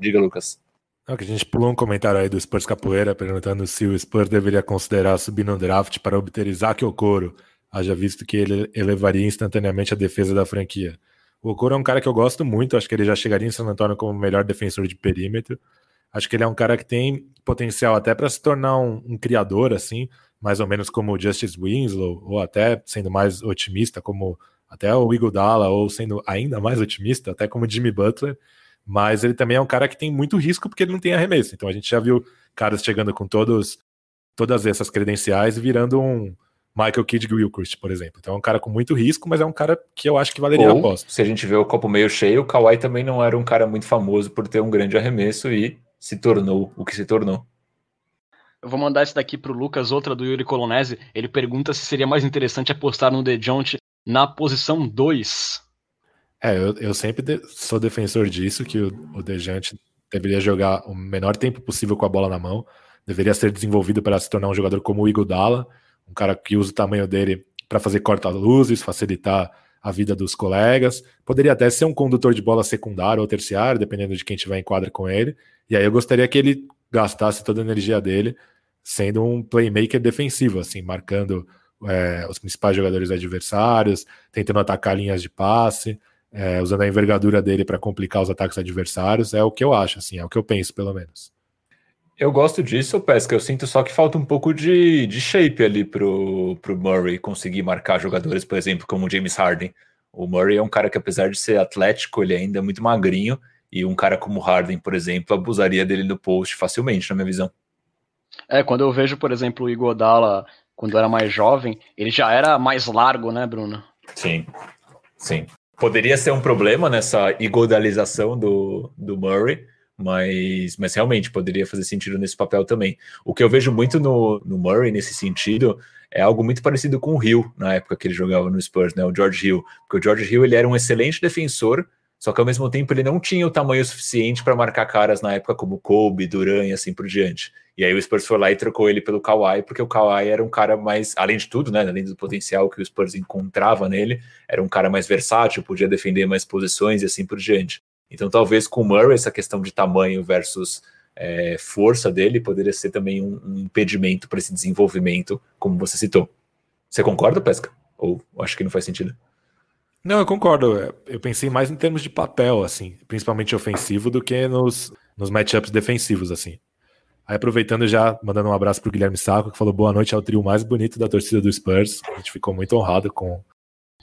[0.00, 0.63] Diga, Lucas.
[1.06, 4.26] Não, que a gente pulou um comentário aí do Spurs Capoeira perguntando se o Spurs
[4.28, 7.36] deveria considerar subir no draft para obter Isaac Okoro,
[7.70, 10.98] haja visto que ele elevaria instantaneamente a defesa da franquia.
[11.42, 13.50] O Okoro é um cara que eu gosto muito, acho que ele já chegaria em
[13.50, 15.60] San Antonio como o melhor defensor de perímetro.
[16.10, 19.18] Acho que ele é um cara que tem potencial até para se tornar um, um,
[19.18, 20.08] criador, assim,
[20.40, 24.38] mais ou menos como o Justice Winslow, ou até sendo mais otimista, como
[24.70, 28.38] até o Iguodala, ou sendo ainda mais otimista, até como Jimmy Butler
[28.86, 31.54] mas ele também é um cara que tem muito risco porque ele não tem arremesso.
[31.54, 32.24] Então a gente já viu
[32.54, 33.78] caras chegando com todos,
[34.36, 36.34] todas essas credenciais e virando um
[36.76, 38.18] Michael Kidd Gilchrist, por exemplo.
[38.18, 40.40] Então é um cara com muito risco, mas é um cara que eu acho que
[40.40, 41.10] valeria Ou, a aposta.
[41.10, 43.66] Se a gente vê o copo meio cheio, o Kawhi também não era um cara
[43.66, 47.46] muito famoso por ter um grande arremesso e se tornou o que se tornou.
[48.60, 50.98] Eu vou mandar esse daqui pro Lucas, outra do Yuri Colonese.
[51.14, 53.76] Ele pergunta se seria mais interessante apostar no DeJounte
[54.06, 55.63] na posição 2
[56.44, 59.80] é, eu, eu sempre de, sou defensor disso, que o, o Dejante
[60.12, 62.66] deveria jogar o menor tempo possível com a bola na mão,
[63.06, 65.66] deveria ser desenvolvido para se tornar um jogador como o Iguodala,
[66.06, 69.50] um cara que usa o tamanho dele para fazer corta-luzes, facilitar
[69.82, 74.14] a vida dos colegas, poderia até ser um condutor de bola secundário ou terciário, dependendo
[74.14, 75.34] de quem tiver em quadra com ele,
[75.70, 78.36] e aí eu gostaria que ele gastasse toda a energia dele
[78.82, 81.48] sendo um playmaker defensivo, assim, marcando
[81.86, 85.98] é, os principais jogadores adversários, tentando atacar linhas de passe,
[86.34, 90.00] é, usando a envergadura dele para complicar os ataques adversários, é o que eu acho,
[90.00, 91.32] assim, é o que eu penso, pelo menos.
[92.18, 93.34] Eu gosto disso, Pesca.
[93.34, 97.62] Eu sinto só que falta um pouco de, de shape ali pro, pro Murray conseguir
[97.62, 99.72] marcar jogadores, por exemplo, como o James Harden.
[100.12, 103.38] O Murray é um cara que, apesar de ser atlético, ele ainda é muito magrinho.
[103.70, 107.50] E um cara como Harden, por exemplo, abusaria dele no post facilmente, na minha visão.
[108.48, 112.56] É, quando eu vejo, por exemplo, o Igodala, quando era mais jovem, ele já era
[112.60, 113.82] mais largo, né, Bruno?
[114.14, 114.46] Sim,
[115.16, 115.46] sim
[115.78, 119.66] poderia ser um problema nessa igodalização do, do Murray,
[119.96, 122.98] mas, mas realmente poderia fazer sentido nesse papel também.
[123.24, 125.78] O que eu vejo muito no, no Murray nesse sentido
[126.10, 129.04] é algo muito parecido com o Hill na época que ele jogava no Spurs, né?
[129.04, 131.86] O George Hill, porque o George Hill ele era um excelente defensor,
[132.18, 135.34] só que ao mesmo tempo ele não tinha o tamanho suficiente para marcar caras na
[135.34, 137.52] época como Kobe, Duran e assim por diante.
[137.76, 140.42] E aí o Spurs foi lá e trocou ele pelo Kawhi, porque o Kawhi era
[140.42, 144.22] um cara mais, além de tudo, né, além do potencial que o Spurs encontrava nele,
[144.48, 147.82] era um cara mais versátil, podia defender mais posições e assim por diante.
[148.10, 150.82] Então talvez com o Murray essa questão de tamanho versus
[151.16, 156.28] é, força dele poderia ser também um, um impedimento para esse desenvolvimento, como você citou.
[156.88, 157.70] Você concorda, Pesca?
[157.98, 159.16] Ou acho que não faz sentido?
[160.04, 160.94] Não, eu concordo.
[161.06, 165.70] Eu pensei mais em termos de papel, assim, principalmente ofensivo, do que nos, nos matchups
[165.70, 166.58] defensivos, assim.
[167.26, 170.42] Aí aproveitando já, mandando um abraço pro Guilherme Saco, que falou boa noite ao trio
[170.42, 172.00] mais bonito da torcida do Spurs.
[172.12, 173.42] A gente ficou muito honrado com,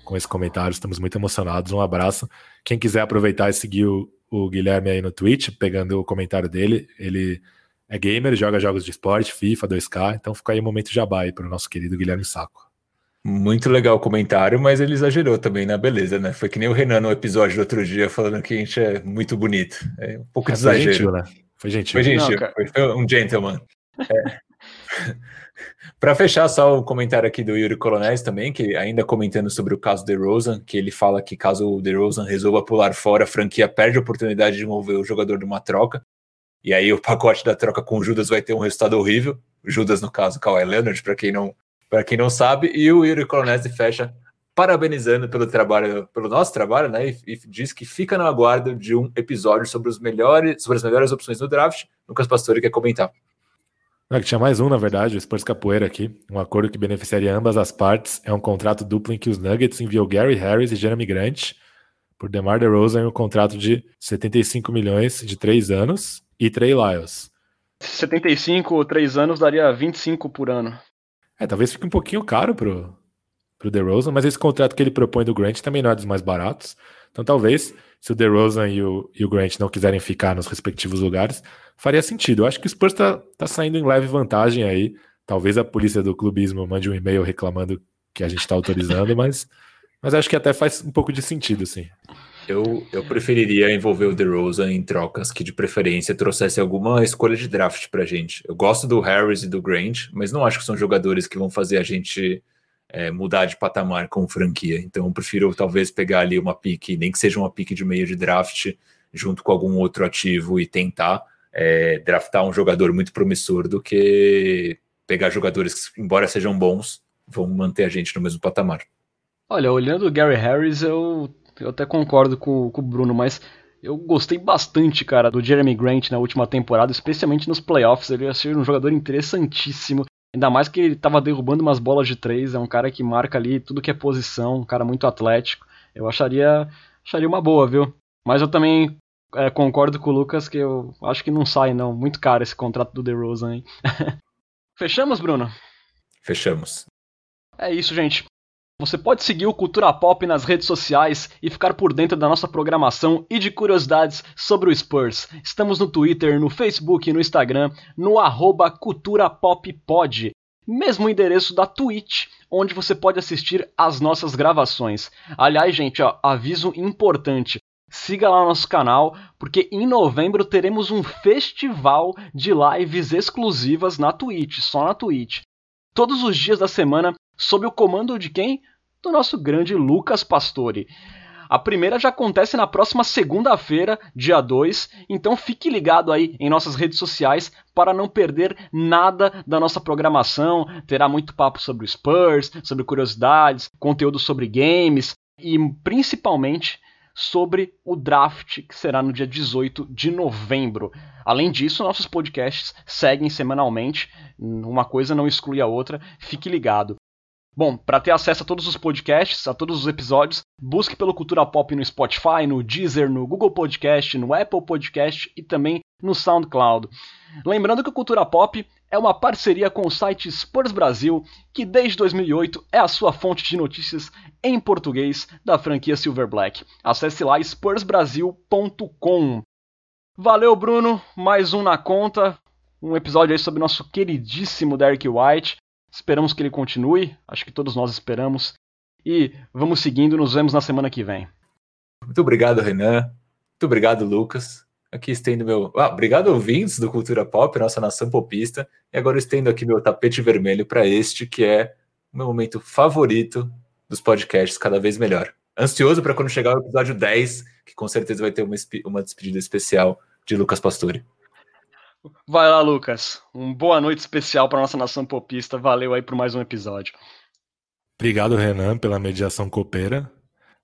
[0.03, 1.71] com esse comentário, estamos muito emocionados.
[1.71, 2.27] Um abraço.
[2.63, 6.87] Quem quiser aproveitar e seguir o, o Guilherme aí no Twitch, pegando o comentário dele,
[6.97, 7.41] ele
[7.87, 11.33] é gamer, joga jogos de esporte, FIFA, 2K, então fica aí um momento jabá aí
[11.33, 12.71] pro nosso querido Guilherme Saco.
[13.23, 16.33] Muito legal o comentário, mas ele exagerou também na beleza, né?
[16.33, 19.03] Foi que nem o Renan no episódio do outro dia falando que a gente é
[19.03, 19.77] muito bonito.
[19.99, 20.93] É um pouco é, de exagero.
[20.93, 21.23] Gentil, né?
[21.61, 21.93] Foi gentil.
[21.93, 23.61] Foi gentil, Não, foi, um gentleman.
[23.99, 24.39] É.
[25.99, 29.77] Para fechar, só o comentário aqui do Yuri Colonés também, que ainda comentando sobre o
[29.77, 33.67] caso de Rosen, que ele fala que caso o DeRozan resolva pular fora, a franquia
[33.67, 36.03] perde a oportunidade de mover o jogador de uma troca.
[36.63, 39.37] E aí o pacote da troca com o Judas vai ter um resultado horrível.
[39.63, 41.53] Judas, no caso, Kawhi Leonard, para quem não
[41.91, 44.15] para quem não sabe, e o Yuri Colonese fecha
[44.61, 47.09] parabenizando pelo trabalho, pelo nosso trabalho, né?
[47.09, 50.83] E, e, diz que fica no aguardo de um episódio sobre os melhores, sobre as
[50.83, 51.85] melhores opções do draft.
[52.07, 53.11] Lucas Pastore quer comentar.
[54.07, 56.15] Não, que tinha mais um, na verdade, o Spurs Capoeira aqui.
[56.31, 58.21] Um acordo que beneficiaria ambas as partes.
[58.23, 61.53] É um contrato duplo em que os Nuggets enviou Gary Harris e Jeremy Grant
[62.19, 67.31] por DeMar DeRozan em um contrato de 75 milhões de três anos e Trey Lyles.
[67.79, 70.77] 75, três anos daria 25 por ano.
[71.39, 72.95] É, talvez fique um pouquinho caro pro,
[73.61, 76.21] pro DeRozan, mas esse contrato que ele propõe do Grant também não é dos mais
[76.21, 76.75] baratos.
[77.11, 80.99] Então talvez, se o DeRozan e o, e o Grant não quiserem ficar nos respectivos
[80.99, 81.43] lugares,
[81.77, 82.41] faria sentido.
[82.41, 84.95] Eu acho que o Spurs tá, tá saindo em leve vantagem aí.
[85.25, 87.79] Talvez a polícia do clubismo mande um e-mail reclamando
[88.13, 89.47] que a gente está autorizando, mas,
[90.01, 91.87] mas acho que até faz um pouco de sentido, sim.
[92.47, 97.47] Eu, eu preferiria envolver o DeRozan em trocas que, de preferência, trouxesse alguma escolha de
[97.47, 98.43] draft pra gente.
[98.47, 101.51] Eu gosto do Harris e do Grant, mas não acho que são jogadores que vão
[101.51, 102.43] fazer a gente
[102.91, 104.79] é, mudar de patamar com franquia.
[104.79, 108.05] Então, eu prefiro talvez pegar ali uma pique, nem que seja uma pique de meio
[108.05, 108.73] de draft,
[109.13, 111.23] junto com algum outro ativo e tentar
[111.53, 114.77] é, draftar um jogador muito promissor do que
[115.07, 118.81] pegar jogadores que, embora sejam bons, vão manter a gente no mesmo patamar.
[119.49, 123.41] Olha, olhando o Gary Harris, eu eu até concordo com, com o Bruno, mas
[123.81, 128.09] eu gostei bastante, cara, do Jeremy Grant na última temporada, especialmente nos playoffs.
[128.09, 130.05] Ele ia ser um jogador interessantíssimo.
[130.33, 132.53] Ainda mais que ele estava derrubando umas bolas de três.
[132.53, 135.65] É um cara que marca ali tudo que é posição, um cara muito atlético.
[135.93, 136.69] Eu acharia,
[137.05, 137.93] acharia uma boa, viu?
[138.25, 138.97] Mas eu também
[139.35, 141.93] é, concordo com o Lucas que eu acho que não sai, não.
[141.93, 143.63] Muito caro esse contrato do DeRozan, hein?
[144.77, 145.49] Fechamos, Bruno?
[146.23, 146.85] Fechamos.
[147.57, 148.25] É isso, gente.
[148.81, 152.47] Você pode seguir o Cultura Pop nas redes sociais e ficar por dentro da nossa
[152.47, 155.27] programação e de curiosidades sobre o Spurs.
[155.43, 160.31] Estamos no Twitter, no Facebook no Instagram, no arroba culturapoppod.
[160.67, 165.11] Mesmo endereço da Twitch, onde você pode assistir às nossas gravações.
[165.37, 167.59] Aliás, gente, ó, aviso importante.
[167.87, 174.11] Siga lá o nosso canal, porque em novembro teremos um festival de lives exclusivas na
[174.11, 175.41] Twitch, só na Twitch.
[175.93, 178.61] Todos os dias da semana, sob o comando de quem?
[179.01, 180.87] Do nosso grande Lucas Pastore.
[181.49, 186.75] A primeira já acontece na próxima segunda-feira, dia 2, então fique ligado aí em nossas
[186.75, 190.65] redes sociais para não perder nada da nossa programação.
[190.87, 196.79] Terá muito papo sobre o Spurs, sobre curiosidades, conteúdo sobre games e principalmente
[197.13, 200.89] sobre o draft que será no dia 18 de novembro.
[201.25, 206.95] Além disso, nossos podcasts seguem semanalmente, uma coisa não exclui a outra, fique ligado.
[207.55, 211.45] Bom, para ter acesso a todos os podcasts, a todos os episódios, busque pelo Cultura
[211.45, 216.87] Pop no Spotify, no Deezer, no Google Podcast, no Apple Podcast e também no SoundCloud.
[217.45, 221.97] Lembrando que o Cultura Pop é uma parceria com o site Spurs Brasil, que desde
[221.97, 224.09] 2008 é a sua fonte de notícias
[224.41, 226.65] em português da franquia Silver Black.
[226.83, 229.43] Acesse lá spursbrasil.com.
[230.17, 232.37] Valeu, Bruno, mais um na conta,
[232.81, 235.57] um episódio aí sobre nosso queridíssimo Derek White.
[235.91, 238.53] Esperamos que ele continue, acho que todos nós esperamos.
[239.05, 241.27] E vamos seguindo, nos vemos na semana que vem.
[242.05, 243.01] Muito obrigado, Renan.
[243.01, 244.65] Muito obrigado, Lucas.
[244.91, 245.71] Aqui estendo meu.
[245.75, 248.67] Ah, obrigado, ouvintes do Cultura Pop, nossa nação popista.
[248.91, 251.75] E agora estendo aqui meu tapete vermelho para este, que é
[252.11, 253.51] o meu momento favorito
[253.87, 255.33] dos podcasts, cada vez melhor.
[255.57, 259.37] Ansioso para quando chegar o episódio 10, que com certeza vai ter uma, uma despedida
[259.37, 261.05] especial de Lucas Pastore.
[262.27, 263.21] Vai lá, Lucas.
[263.33, 265.57] Um boa noite especial para nossa nação popista.
[265.57, 266.93] Valeu aí por mais um episódio.
[267.99, 270.11] Obrigado, Renan, pela mediação copeira.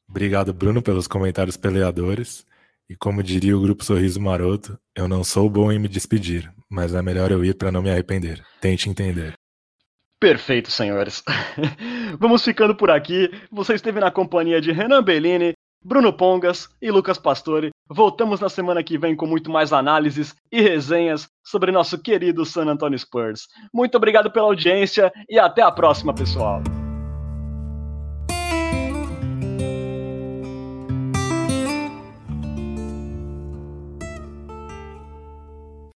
[0.09, 2.45] Obrigado, Bruno, pelos comentários peleadores.
[2.89, 6.95] E como diria o grupo Sorriso Maroto, eu não sou bom em me despedir, mas
[6.95, 8.43] é melhor eu ir para não me arrepender.
[8.61, 9.33] Tente entender.
[10.19, 11.21] Perfeito, senhores.
[12.17, 13.29] Vamos ficando por aqui.
[13.51, 17.69] Você esteve na companhia de Renan Bellini, Bruno Pongas e Lucas Pastore.
[17.89, 22.65] Voltamos na semana que vem com muito mais análises e resenhas sobre nosso querido San
[22.65, 23.47] Antonio Spurs.
[23.73, 26.61] Muito obrigado pela audiência e até a próxima, pessoal.